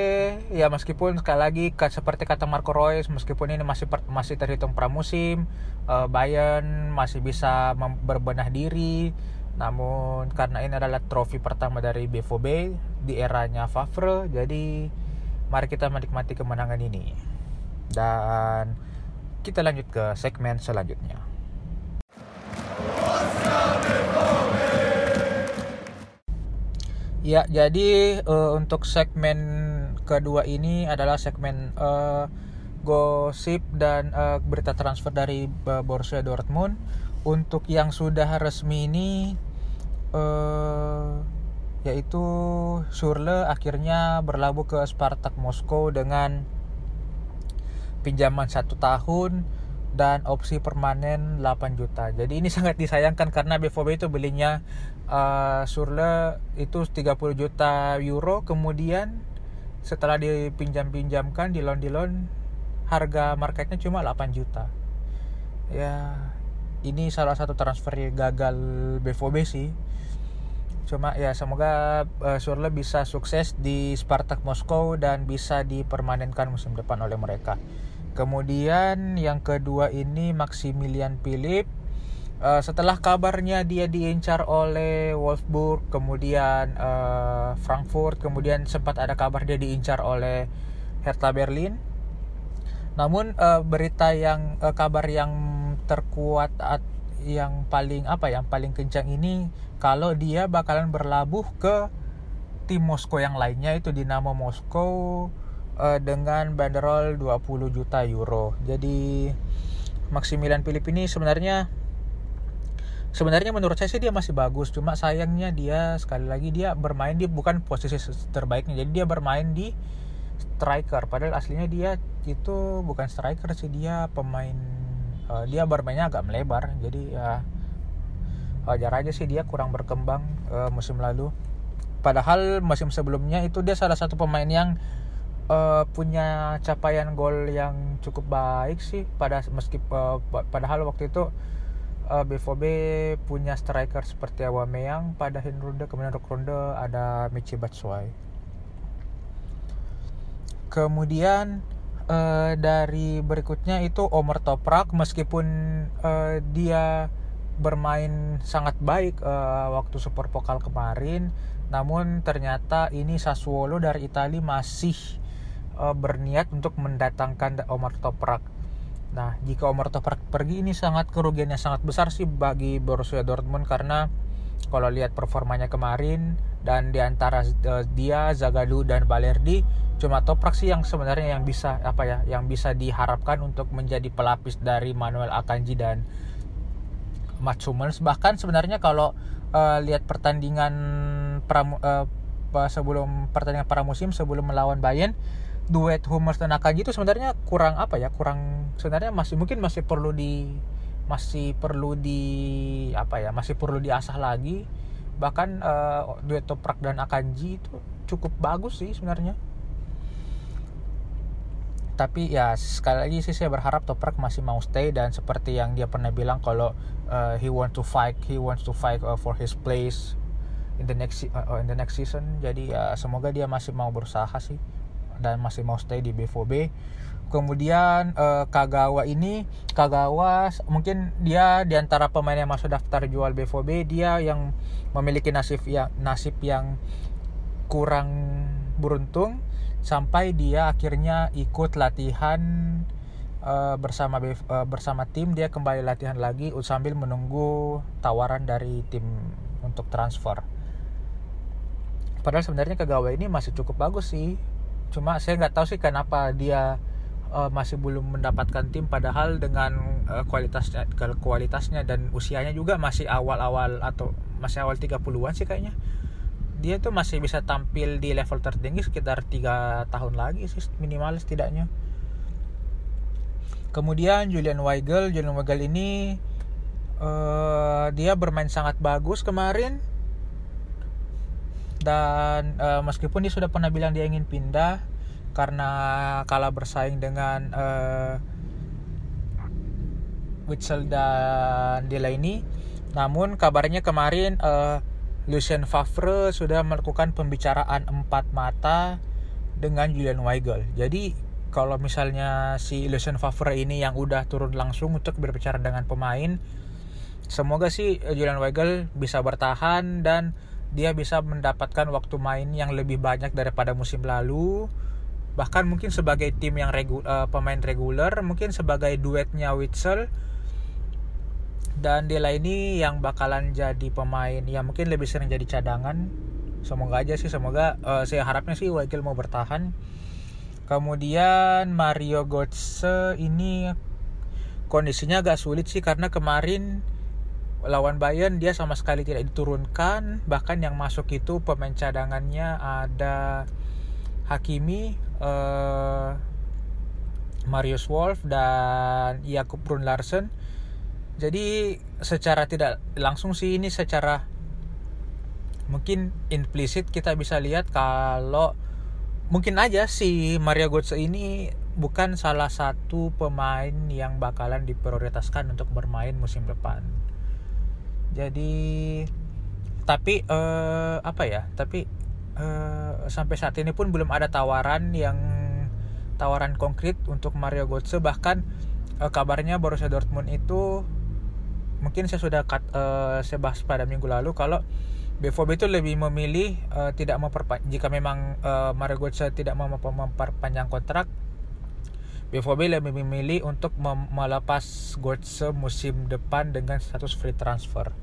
[0.52, 5.48] ya meskipun sekali lagi seperti kata Marco Reus meskipun ini masih masih terhitung pramusim
[5.88, 7.72] uh, Bayern masih bisa
[8.04, 9.16] berbenah diri
[9.54, 12.46] namun karena ini adalah trofi pertama dari BVB
[13.06, 14.90] di eranya Favre jadi
[15.48, 17.14] mari kita menikmati kemenangan ini
[17.94, 18.74] dan
[19.44, 21.20] kita lanjut ke segmen selanjutnya.
[27.24, 29.38] Ya, jadi uh, untuk segmen
[30.04, 32.28] kedua ini adalah segmen uh,
[32.84, 36.76] gosip dan uh, berita transfer dari uh, Borussia Dortmund.
[37.24, 39.10] Untuk yang sudah resmi ini
[40.12, 41.24] uh,
[41.84, 42.24] yaitu
[42.88, 46.44] Surle akhirnya berlabuh ke Spartak Moskow dengan
[48.04, 49.44] pinjaman satu tahun
[49.94, 52.10] dan opsi permanen 8 juta.
[52.10, 54.60] Jadi ini sangat disayangkan karena BVB itu belinya
[55.08, 59.22] uh, Surle itu 30 juta euro kemudian
[59.84, 62.26] setelah dipinjam-pinjamkan di loan di loan
[62.88, 64.68] harga marketnya cuma 8 juta.
[65.72, 66.16] Ya
[66.84, 68.56] ini salah satu transfer gagal
[69.00, 69.68] BVB sih.
[70.84, 77.00] Cuma ya semoga uh, Surle bisa sukses di Spartak Moskow dan bisa dipermanenkan musim depan
[77.00, 77.56] oleh mereka.
[78.12, 81.66] Kemudian yang kedua ini Maximilian Philip.
[82.44, 89.56] Uh, setelah kabarnya dia diincar oleh Wolfsburg, kemudian uh, Frankfurt, kemudian sempat ada kabar dia
[89.56, 90.52] diincar oleh
[91.00, 91.80] Hertha Berlin.
[93.00, 95.32] Namun uh, berita yang uh, kabar yang
[95.84, 96.50] terkuat
[97.24, 99.48] yang paling apa yang paling kencang ini
[99.80, 101.88] kalau dia bakalan berlabuh ke
[102.64, 105.28] tim Moskow yang lainnya itu Dinamo Moskow
[105.76, 108.56] uh, dengan banderol 20 juta euro.
[108.64, 109.32] Jadi
[110.08, 111.68] Maximilian Philip ini sebenarnya
[113.12, 117.28] sebenarnya menurut saya sih dia masih bagus, cuma sayangnya dia sekali lagi dia bermain di
[117.28, 118.00] bukan posisi
[118.32, 118.80] terbaiknya.
[118.80, 119.76] Jadi dia bermain di
[120.34, 121.90] striker padahal aslinya dia
[122.24, 124.56] itu bukan striker sih dia pemain
[125.28, 126.74] uh, dia bermainnya agak melebar.
[126.80, 127.44] Jadi ya
[128.64, 131.30] wajar aja sih dia kurang berkembang uh, musim lalu.
[132.04, 134.76] Padahal musim sebelumnya itu dia salah satu pemain yang
[135.48, 141.28] uh, punya capaian gol yang cukup baik sih pada meski uh, padahal waktu itu
[142.08, 142.64] uh, BVB
[143.24, 148.12] punya striker seperti Aubameyang pada Hinrunde kemudian Runde ada Michi Batshuayi
[150.72, 151.62] kemudian
[152.08, 155.46] uh, dari berikutnya itu Omer Toprak meskipun
[156.04, 157.08] uh, dia
[157.54, 161.30] bermain sangat baik uh, waktu Super Pokal kemarin
[161.70, 164.96] namun ternyata ini Sassuolo dari Italia masih
[165.78, 168.42] uh, berniat untuk mendatangkan Omar Toprak.
[169.14, 174.10] Nah, jika Omar Toprak pergi ini sangat kerugiannya sangat besar sih bagi Borussia Dortmund karena
[174.70, 179.62] kalau lihat performanya kemarin dan di antara uh, dia Zagadou dan Balerdi
[180.00, 184.58] cuma Toprak sih yang sebenarnya yang bisa apa ya yang bisa diharapkan untuk menjadi pelapis
[184.58, 186.02] dari Manuel Akanji dan
[187.38, 187.68] Mats
[188.00, 189.12] bahkan sebenarnya kalau
[189.52, 190.74] uh, lihat pertandingan
[191.44, 192.08] pramu, uh,
[192.72, 195.12] sebelum pertandingan pramusim sebelum melawan Bayern
[195.68, 200.12] duet Hummels dan Akanji itu sebenarnya kurang apa ya kurang sebenarnya masih mungkin masih perlu
[200.12, 200.48] di
[201.04, 202.20] masih perlu di
[202.96, 204.64] apa ya masih perlu diasah lagi
[205.18, 207.70] bahkan uh, duet Toprak dan Akanji itu
[208.10, 209.38] cukup bagus sih sebenarnya.
[211.94, 215.86] Tapi ya sekali lagi sih saya berharap Toprak masih mau stay dan seperti yang dia
[215.86, 216.74] pernah bilang kalau
[217.06, 220.18] uh, he want to fight he wants to fight uh, for his place
[220.82, 222.42] in the next uh, in the next season.
[222.42, 224.58] Jadi ya semoga dia masih mau berusaha sih
[225.20, 226.70] dan masih mau stay di BVB
[227.34, 229.42] kemudian uh, Kagawa ini
[229.74, 234.54] Kagawa mungkin dia di antara pemain yang masuk daftar jual BVB dia yang
[234.94, 236.78] memiliki nasib yang nasib yang
[237.66, 238.08] kurang
[238.78, 239.42] beruntung
[239.82, 242.40] sampai dia akhirnya ikut latihan
[243.44, 249.04] uh, bersama uh, bersama tim dia kembali latihan lagi sambil menunggu tawaran dari tim
[249.60, 250.40] untuk transfer.
[252.24, 254.40] Padahal sebenarnya Kagawa ini masih cukup bagus sih
[254.94, 256.78] cuma saya nggak tahu sih kenapa dia
[257.34, 259.74] uh, masih belum mendapatkan tim padahal dengan
[260.06, 260.86] uh, kualitasnya
[261.18, 265.74] kualitasnya dan usianya juga masih awal-awal atau masih awal 30-an sih kayaknya.
[266.62, 271.66] Dia tuh masih bisa tampil di level tertinggi sekitar tiga tahun lagi sih minimal setidaknya.
[273.74, 276.14] Kemudian Julian Weigel Julian Weigel ini
[277.02, 279.82] uh, dia bermain sangat bagus kemarin
[281.84, 284.80] dan uh, meskipun dia sudah pernah bilang dia ingin pindah
[285.36, 285.68] karena
[286.24, 288.14] kalah bersaing dengan uh,
[290.48, 292.40] Witzel dan Delaney
[292.94, 294.80] namun kabarnya kemarin uh,
[295.24, 299.00] Lucien Favre sudah melakukan pembicaraan empat mata
[299.56, 300.68] dengan Julian Weigel.
[300.76, 301.16] Jadi
[301.48, 306.36] kalau misalnya si Lucien Favre ini yang udah turun langsung untuk berbicara dengan pemain,
[307.24, 310.36] semoga sih Julian Weigel bisa bertahan dan
[310.74, 314.66] dia bisa mendapatkan waktu main yang lebih banyak daripada musim lalu.
[315.38, 320.10] Bahkan mungkin sebagai tim yang regu, uh, pemain reguler, mungkin sebagai duetnya Witzel
[321.78, 324.42] dan Dela ini yang bakalan jadi pemain.
[324.46, 326.10] Ya mungkin lebih sering jadi cadangan.
[326.66, 329.74] Semoga aja sih semoga uh, saya harapnya sih Wakil mau bertahan.
[330.64, 333.68] Kemudian Mario Götze ini
[334.72, 336.80] kondisinya agak sulit sih karena kemarin
[337.64, 343.48] lawan Bayern dia sama sekali tidak diturunkan bahkan yang masuk itu pemain cadangannya ada
[344.28, 346.16] Hakimi uh,
[347.44, 350.28] Marius Wolf dan Jakub Brun Larsen
[351.16, 354.26] jadi secara tidak langsung sih ini secara
[355.70, 358.52] mungkin implisit kita bisa lihat kalau
[359.32, 366.14] mungkin aja si Mario Götze ini bukan salah satu pemain yang bakalan diprioritaskan untuk bermain
[366.14, 366.86] musim depan.
[368.12, 368.52] Jadi
[369.88, 371.48] tapi eh, apa ya?
[371.56, 371.88] Tapi
[372.36, 375.16] eh, sampai saat ini pun belum ada tawaran yang
[376.20, 378.44] tawaran konkret untuk Mario Götze bahkan
[379.00, 380.84] eh, kabarnya Borussia Dortmund itu
[381.84, 384.64] mungkin saya sudah cut, uh, saya bahas pada minggu lalu kalau
[385.20, 390.72] BVB itu lebih memilih uh, tidak memperpanjang jika memang uh, Mario Götze tidak mau memperpanjang
[390.72, 391.04] kontrak
[392.34, 393.78] BVB lebih memilih untuk
[394.10, 397.94] melepas Götze musim depan dengan status free transfer.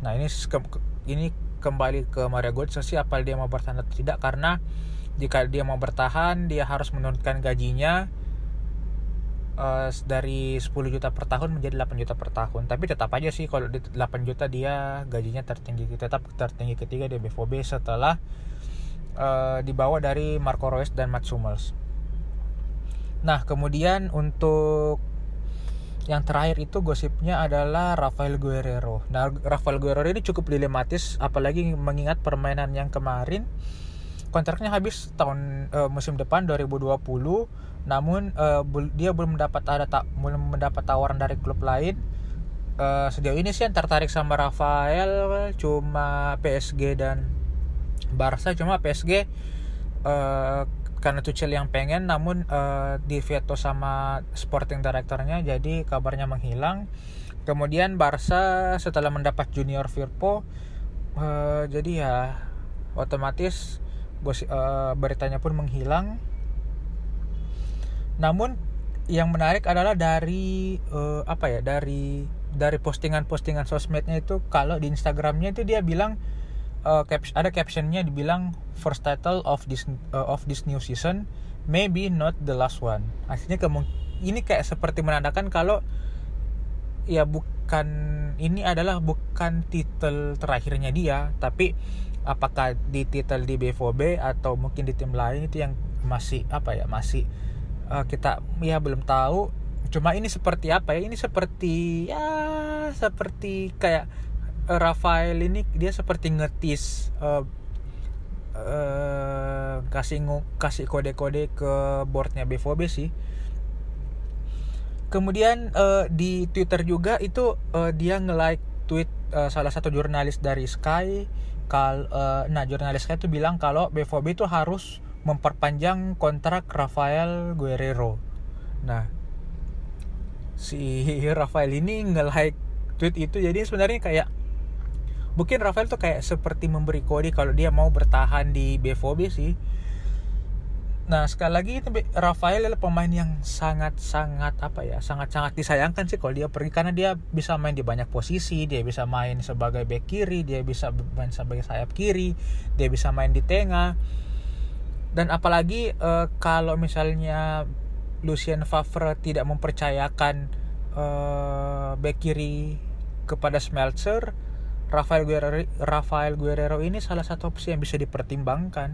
[0.00, 0.56] Nah ini ke
[1.04, 1.28] ini
[1.60, 4.16] kembali ke Mario Götze sih apa dia mau bertahan atau tidak?
[4.24, 4.64] Karena
[5.20, 8.08] jika dia mau bertahan dia harus menurunkan gajinya
[9.60, 12.64] uh, dari 10 juta per tahun menjadi 8 juta per tahun.
[12.64, 17.20] Tapi tetap aja sih kalau di 8 juta dia gajinya tertinggi tetap tertinggi ketiga di
[17.20, 18.16] BVB setelah
[19.20, 21.83] uh, dibawa dari Marco Reus dan Mats Hummels
[23.24, 25.00] nah kemudian untuk
[26.04, 29.08] yang terakhir itu gosipnya adalah Rafael Guerrero.
[29.08, 33.48] Nah, Rafael Guerrero ini cukup dilematis apalagi mengingat permainan yang kemarin
[34.34, 36.98] kontraknya habis tahun uh, musim depan 2020
[37.86, 38.66] namun uh,
[38.98, 41.94] dia belum mendapat ada tak belum mendapat tawaran dari klub lain
[42.82, 47.30] uh, sejauh ini sih yang tertarik sama Rafael cuma PSG dan
[48.10, 49.30] Barca cuma PSG
[50.02, 50.66] uh,
[51.04, 56.88] karena Tuchel yang pengen namun uh, di veto sama sporting directornya jadi kabarnya menghilang.
[57.44, 60.48] Kemudian Barca setelah mendapat Junior Firpo
[61.20, 62.16] uh, jadi ya
[62.96, 63.84] otomatis
[64.24, 66.16] gosip, uh, beritanya pun menghilang.
[68.16, 68.56] Namun
[69.04, 72.24] yang menarik adalah dari uh, apa ya dari
[72.56, 76.16] dari postingan-postingan sosmednya itu kalau di Instagramnya itu dia bilang
[76.84, 81.26] uh, ada captionnya dibilang first title of this uh, of this new season
[81.64, 83.08] maybe not the last one.
[83.26, 83.56] Artinya
[84.20, 85.80] ini kayak seperti menandakan kalau
[87.04, 87.88] ya bukan
[88.40, 91.76] ini adalah bukan titel terakhirnya dia tapi
[92.24, 96.88] apakah di titel di BVB atau mungkin di tim lain itu yang masih apa ya
[96.88, 97.28] masih
[97.88, 99.52] uh, kita ya belum tahu.
[99.92, 101.04] Cuma ini seperti apa ya?
[101.04, 102.24] Ini seperti ya
[102.96, 104.08] seperti kayak
[104.68, 107.44] uh, Rafael ini dia seperti ngetis uh,
[108.56, 110.22] uh, kasih
[110.56, 111.72] kasih kode-kode ke
[112.08, 113.08] boardnya BVB sih
[115.12, 120.66] kemudian uh, di Twitter juga itu uh, dia nge-like tweet uh, salah satu jurnalis dari
[120.66, 121.30] Sky
[121.70, 128.20] kal uh, nah jurnalis Sky itu bilang kalau BVB itu harus memperpanjang kontrak Rafael Guerrero.
[128.84, 129.08] Nah,
[130.54, 131.08] si
[131.40, 132.56] Rafael ini nge-like
[133.00, 134.26] tweet itu jadi sebenarnya kayak
[135.34, 139.52] mungkin Rafael tuh kayak seperti memberi kode kalau dia mau bertahan di BVB sih.
[141.04, 146.32] Nah sekali lagi itu Rafael adalah pemain yang sangat-sangat apa ya sangat-sangat disayangkan sih kalau
[146.32, 150.48] dia pergi karena dia bisa main di banyak posisi dia bisa main sebagai back kiri
[150.48, 152.32] dia bisa main sebagai sayap kiri
[152.80, 154.00] dia bisa main di tengah
[155.14, 157.68] dan apalagi uh, kalau misalnya
[158.26, 160.50] Lucien Favre tidak mempercayakan
[160.96, 162.80] uh, back kiri
[163.28, 164.32] kepada Smeltzer,
[164.94, 168.90] Rafael Guerrero, Rafael Guerrero ini salah satu opsi yang bisa dipertimbangkan.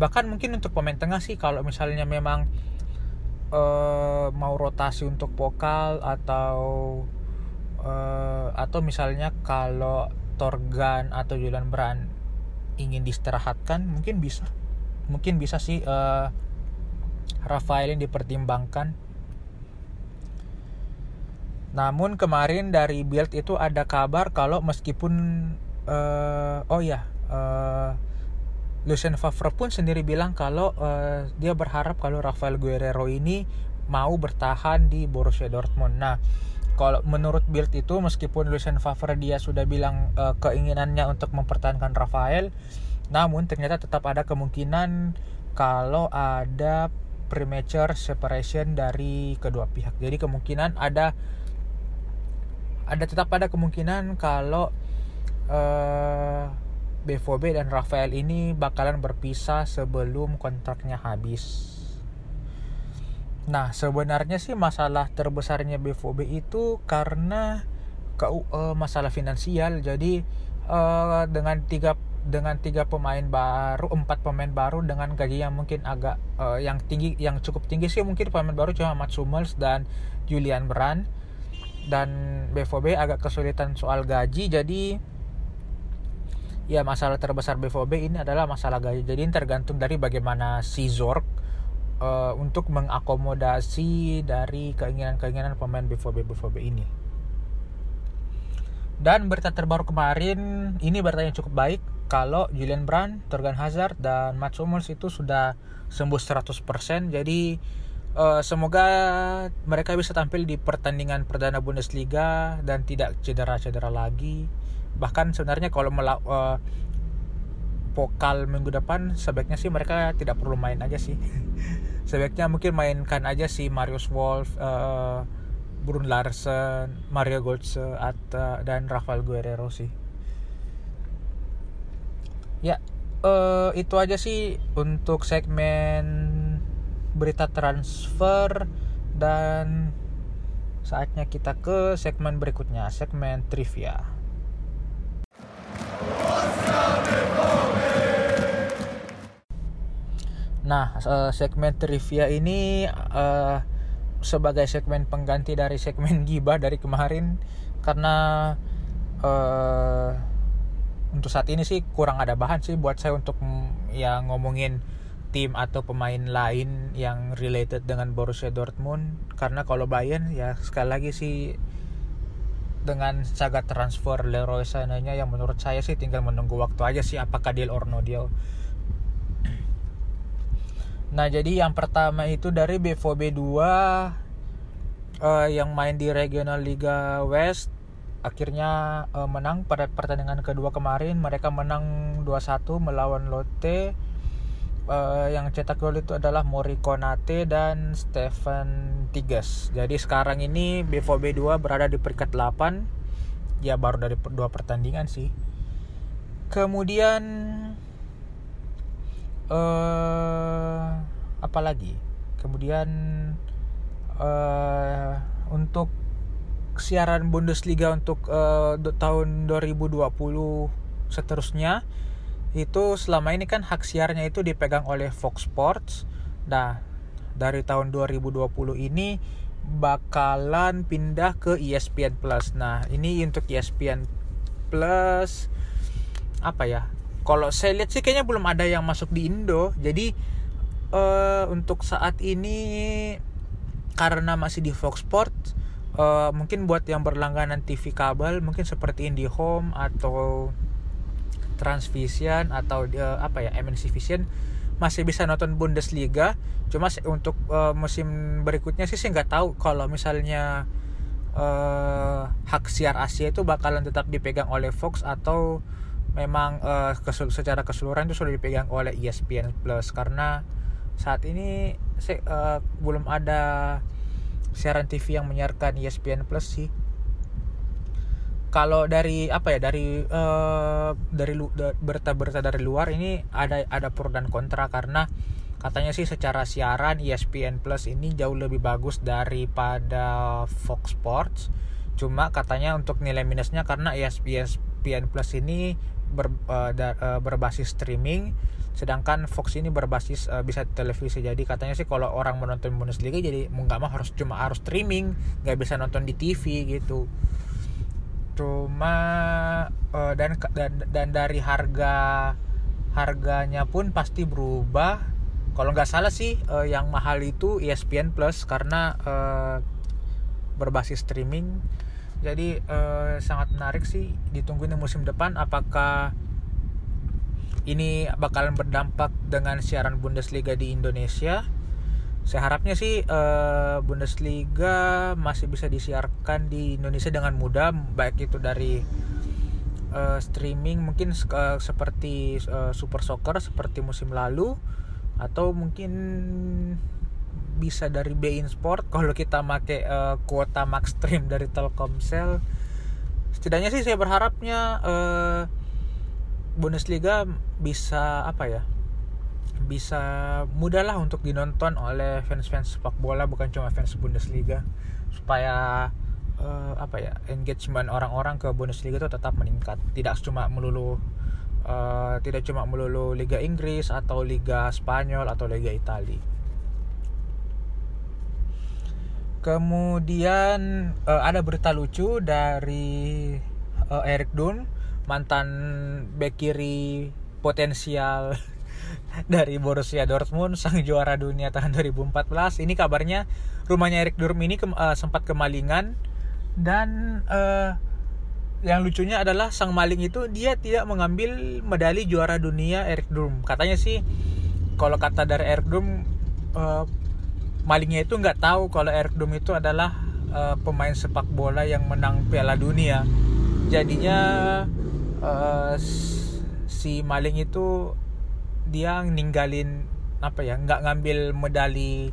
[0.00, 2.48] Bahkan mungkin untuk pemain tengah sih kalau misalnya memang
[3.52, 6.56] uh, mau rotasi untuk vokal atau
[7.84, 10.08] uh, atau misalnya kalau
[10.40, 12.08] Torgan atau Julian Brand
[12.80, 14.48] ingin diistirahatkan mungkin bisa
[15.12, 16.32] mungkin bisa sih uh,
[17.44, 18.96] Rafael yang dipertimbangkan
[21.70, 25.12] namun kemarin dari build itu ada kabar kalau meskipun
[25.86, 27.94] uh, oh ya uh,
[28.88, 33.44] Lucien Favre pun sendiri bilang kalau uh, dia berharap kalau Rafael Guerrero ini
[33.90, 35.98] mau bertahan di Borussia Dortmund.
[35.98, 36.16] Nah,
[36.80, 42.54] kalau menurut build itu meskipun Lucien Favre dia sudah bilang uh, keinginannya untuk mempertahankan Rafael,
[43.12, 45.18] namun ternyata tetap ada kemungkinan
[45.52, 46.88] kalau ada
[47.28, 49.92] premature separation dari kedua pihak.
[50.00, 51.12] Jadi kemungkinan ada
[52.90, 54.74] ada tetap ada kemungkinan kalau
[55.46, 56.50] uh,
[57.06, 61.78] BVB dan Rafael ini bakalan berpisah sebelum kontraknya habis.
[63.48, 67.64] Nah, sebenarnya sih masalah terbesarnya BVB itu karena
[68.20, 69.80] ke uh, masalah finansial.
[69.80, 70.20] Jadi
[70.68, 76.20] uh, dengan tiga dengan tiga pemain baru, empat pemain baru dengan gaji yang mungkin agak
[76.36, 79.88] uh, yang tinggi, yang cukup tinggi sih mungkin pemain baru cuma Mats Hummels dan
[80.28, 81.08] Julian Brand
[81.88, 82.08] dan
[82.52, 85.00] BVB agak kesulitan soal gaji jadi
[86.70, 89.02] ya masalah terbesar BVB ini adalah masalah gaji.
[89.02, 91.26] Jadi tergantung dari bagaimana si Zork
[91.98, 96.86] uh, untuk mengakomodasi dari keinginan-keinginan pemain BVB BVB ini.
[99.02, 100.38] Dan berita terbaru kemarin
[100.78, 101.82] ini berita yang cukup baik.
[102.06, 105.58] Kalau Julian Brand, Torgan Hazard dan Mats Hummels itu sudah
[105.90, 106.62] sembuh 100%
[107.10, 107.58] jadi
[108.16, 108.84] uh, semoga
[109.66, 114.48] mereka bisa tampil di pertandingan perdana Bundesliga dan tidak cedera-cedera lagi.
[114.98, 116.58] Bahkan sebenarnya kalau melak uh,
[117.90, 121.18] pokal minggu depan sebaiknya sih mereka tidak perlu main aja sih.
[122.10, 125.26] sebaiknya mungkin mainkan aja si Marius Wolf, uh,
[125.86, 129.90] Brun Larsen, Mario Götze atau dan Rafael Guerrero sih.
[132.60, 132.76] Ya,
[133.24, 136.04] uh, itu aja sih untuk segmen
[137.14, 138.66] berita transfer
[139.16, 139.94] dan
[140.86, 144.02] saatnya kita ke segmen berikutnya, segmen trivia.
[150.70, 153.58] Nah, eh, segmen trivia ini uh,
[154.20, 157.40] sebagai segmen pengganti dari segmen gibah dari kemarin
[157.80, 158.54] karena
[159.24, 160.12] uh,
[161.10, 164.78] untuk saat ini sih kurang ada bahan sih buat saya untuk mm, ya ngomongin
[165.30, 169.18] tim atau pemain lain yang related dengan Borussia Dortmund?
[169.38, 171.54] Karena kalau Bayern ya sekali lagi sih
[172.80, 177.52] dengan saga transfer Leroy Sananya yang menurut saya sih tinggal menunggu waktu aja sih apakah
[177.52, 178.32] deal or no deal.
[181.10, 183.40] Nah jadi yang pertama itu dari BVB 2
[185.20, 187.68] uh, yang main di Regional Liga West
[188.20, 191.20] akhirnya uh, menang pada pertandingan kedua kemarin.
[191.20, 193.92] Mereka menang 2-1 melawan Lotte
[194.90, 199.70] uh, yang cetak gol itu adalah Mori Konate dan Stephen Tigas.
[199.70, 203.62] Jadi sekarang ini BVB 2 berada di peringkat 8.
[203.62, 205.28] Ya baru dari dua pertandingan sih.
[206.50, 207.22] Kemudian
[209.52, 210.88] uh,
[211.38, 211.94] apa lagi?
[212.40, 212.88] Kemudian
[214.16, 215.12] uh,
[215.52, 215.92] untuk
[216.80, 220.00] siaran Bundesliga untuk uh, tahun 2020
[221.12, 221.84] seterusnya
[222.52, 226.08] itu selama ini kan hak siarnya itu dipegang oleh Fox Sports.
[226.50, 226.82] Nah,
[227.38, 229.22] dari tahun 2020 ini
[229.60, 232.56] bakalan pindah ke ESPN Plus.
[232.58, 234.08] Nah, ini untuk ESPN
[234.72, 235.46] Plus
[236.42, 236.82] apa ya?
[237.22, 239.70] Kalau saya lihat sih kayaknya belum ada yang masuk di Indo.
[239.78, 240.10] Jadi
[240.90, 243.14] uh, untuk saat ini
[243.94, 245.54] karena masih di Fox Sports
[245.98, 250.50] uh, mungkin buat yang berlangganan TV kabel mungkin seperti IndiHome atau
[251.60, 254.24] Transvision atau uh, apa ya MNC Vision
[254.80, 256.40] masih bisa nonton Bundesliga.
[256.72, 259.48] Cuma untuk uh, musim berikutnya sih saya nggak tahu.
[259.60, 260.64] Kalau misalnya
[261.36, 265.60] uh, hak siar Asia itu bakalan tetap dipegang oleh Fox atau
[266.16, 269.92] memang uh, kesul secara keseluruhan itu sudah dipegang oleh ESPN Plus.
[269.92, 270.42] Karena
[270.96, 273.78] saat ini saya, uh, belum ada
[274.56, 276.68] siaran TV yang menyiarkan ESPN Plus sih
[278.50, 281.34] kalau dari apa ya dari uh, dari
[281.78, 285.06] berita-berita dari luar ini ada ada pro dan kontra karena
[285.62, 291.40] katanya sih secara siaran ESPN Plus ini jauh lebih bagus daripada Fox Sports.
[291.94, 295.78] Cuma katanya untuk nilai minusnya karena ESPN Plus ini
[296.10, 298.34] ber, uh, da, uh, berbasis streaming
[298.70, 301.22] sedangkan Fox ini berbasis uh, bisa televisi.
[301.22, 305.14] Jadi katanya sih kalau orang menonton Bundesliga jadi mau nggak mau harus cuma harus streaming
[305.46, 307.06] nggak bisa nonton di TV gitu
[308.34, 308.94] cuma
[309.92, 311.94] uh, dan dan dan dari harga
[312.94, 315.02] harganya pun pasti berubah.
[315.54, 319.56] Kalau nggak salah sih uh, yang mahal itu ESPN Plus karena uh,
[320.56, 321.60] berbasis streaming.
[322.20, 326.12] Jadi uh, sangat menarik sih ditungguin musim depan apakah
[327.68, 331.44] ini bakalan berdampak dengan siaran Bundesliga di Indonesia
[332.24, 338.84] saya harapnya sih uh, Bundesliga masih bisa disiarkan di Indonesia dengan mudah baik itu dari
[339.90, 344.54] uh, streaming mungkin uh, seperti uh, Super Soccer seperti musim lalu
[345.20, 345.92] atau mungkin
[347.60, 348.88] bisa dari Bein Sport.
[348.94, 352.40] Kalau kita make uh, kuota max stream dari Telkomsel
[353.30, 355.42] setidaknya sih saya berharapnya uh,
[356.58, 357.24] Bundesliga
[357.62, 358.62] bisa apa ya
[359.66, 360.02] bisa
[360.56, 364.64] mudah lah untuk dinonton oleh fans-fans sepak bola bukan cuma fans Bundesliga.
[365.12, 365.88] Supaya
[366.38, 369.76] uh, apa ya engagement orang-orang ke Bundesliga itu tetap meningkat.
[369.92, 370.96] Tidak cuma melulu
[371.66, 376.30] uh, tidak cuma melulu Liga Inggris atau Liga Spanyol atau Liga Italia
[379.40, 383.32] kemudian uh, ada berita lucu dari
[383.88, 384.68] uh, Eric Dunn
[385.08, 385.48] mantan
[386.20, 387.08] bek kiri
[387.40, 388.36] potensial
[389.32, 393.26] dari Borussia Dortmund sang juara dunia tahun 2014 ini kabarnya
[393.70, 395.94] rumahnya Erik Durm ini ke, uh, sempat kemalingan.
[396.58, 397.78] Dan uh,
[398.60, 403.40] yang lucunya adalah sang maling itu dia tidak mengambil medali juara dunia Erik Durm.
[403.46, 404.04] Katanya sih
[404.76, 406.04] kalau kata dari Erik Durm
[406.52, 406.84] uh,
[407.64, 409.96] malingnya itu nggak tahu kalau Erik Durm itu adalah
[410.34, 413.06] uh, pemain sepak bola yang menang Piala Dunia.
[413.70, 414.18] Jadinya
[415.22, 415.78] uh,
[416.66, 417.94] si maling itu
[418.68, 419.88] dia ninggalin
[420.20, 422.12] apa ya nggak ngambil medali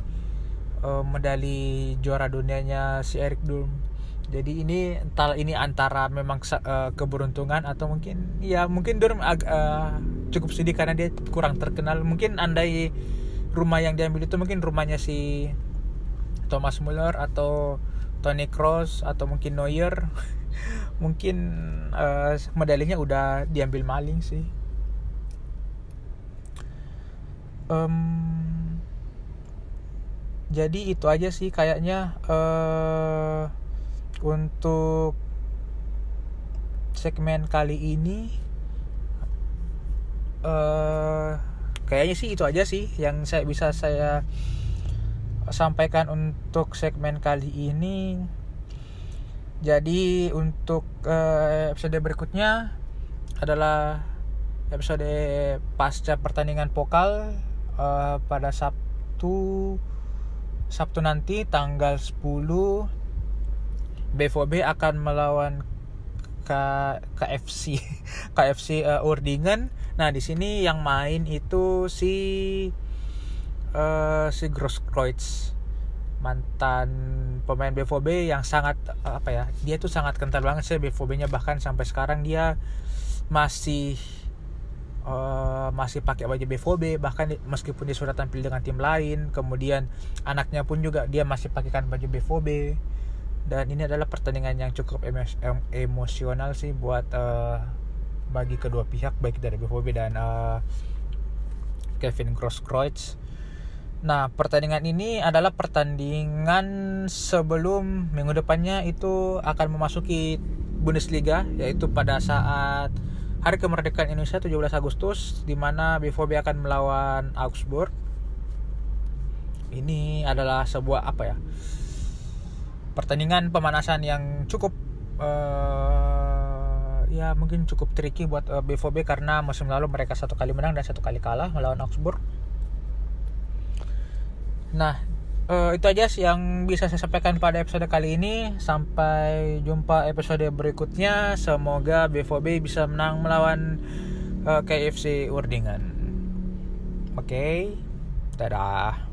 [0.80, 3.88] uh, medali juara dunianya si Eric Durm
[4.28, 9.96] jadi ini entah ini antara memang uh, keberuntungan atau mungkin ya mungkin Durm uh,
[10.28, 12.04] cukup sedih karena dia kurang terkenal.
[12.04, 12.92] Mungkin andai
[13.56, 15.48] rumah yang diambil itu mungkin rumahnya si
[16.52, 17.80] Thomas Muller atau
[18.20, 19.96] Tony Cross atau mungkin Neuer.
[21.04, 21.36] Mungkin
[21.94, 24.42] uh, medalinya udah diambil maling sih
[27.68, 27.96] um,
[30.48, 33.52] jadi itu aja sih kayaknya uh,
[34.24, 35.12] untuk
[36.96, 38.32] segmen kali ini
[40.42, 41.38] uh,
[41.86, 44.26] kayaknya sih itu aja sih yang saya bisa saya
[45.48, 48.20] sampaikan untuk segmen kali ini.
[49.58, 52.78] Jadi untuk uh, episode berikutnya
[53.42, 54.06] adalah
[54.70, 55.08] episode
[55.74, 57.34] pasca pertandingan pokal
[57.78, 59.78] uh, pada Sabtu
[60.68, 62.20] Sabtu nanti tanggal 10
[64.12, 65.64] BVB akan melawan
[66.44, 66.52] K
[67.16, 67.80] KFC
[68.36, 69.72] KFC uh, eh, Urdingen.
[69.96, 72.14] Nah, di sini yang main itu si
[73.72, 75.56] uh, si Grosskreutz
[76.18, 76.90] mantan
[77.46, 78.74] pemain BVB yang sangat
[79.06, 82.58] apa ya dia tuh sangat kental banget sih BVB-nya bahkan sampai sekarang dia
[83.30, 83.94] masih
[85.08, 89.88] uh, masih pakai baju BVB bahkan meskipun dia sudah tampil dengan tim lain kemudian
[90.28, 92.76] anaknya pun juga dia masih pakaikan baju BVB
[93.48, 95.00] dan ini adalah pertandingan yang cukup
[95.72, 97.64] emosional sih buat uh,
[98.28, 100.60] bagi kedua pihak baik dari BVB dan uh,
[101.96, 103.16] Kevin Grosskreutz.
[104.04, 106.66] Nah, pertandingan ini adalah pertandingan
[107.10, 110.38] sebelum minggu depannya itu akan memasuki
[110.78, 112.94] Bundesliga yaitu pada saat
[113.42, 117.94] hari kemerdekaan Indonesia 17 Agustus di mana BVB akan melawan Augsburg.
[119.68, 121.36] Ini adalah sebuah apa ya?
[122.96, 124.74] Pertandingan pemanasan yang cukup
[125.22, 130.50] uh, ya mungkin cukup tricky buat uh, eh, BVB karena musim lalu mereka satu kali
[130.50, 132.18] menang dan satu kali kalah melawan Augsburg.
[134.74, 135.00] Nah,
[135.48, 138.54] uh, itu aja sih yang bisa saya sampaikan pada episode kali ini.
[138.60, 141.34] Sampai jumpa episode berikutnya.
[141.40, 143.80] Semoga BVB bisa menang melawan
[144.44, 145.82] eh, uh, KFC Wordingan.
[147.18, 147.56] Oke, okay.
[148.38, 149.08] dadah.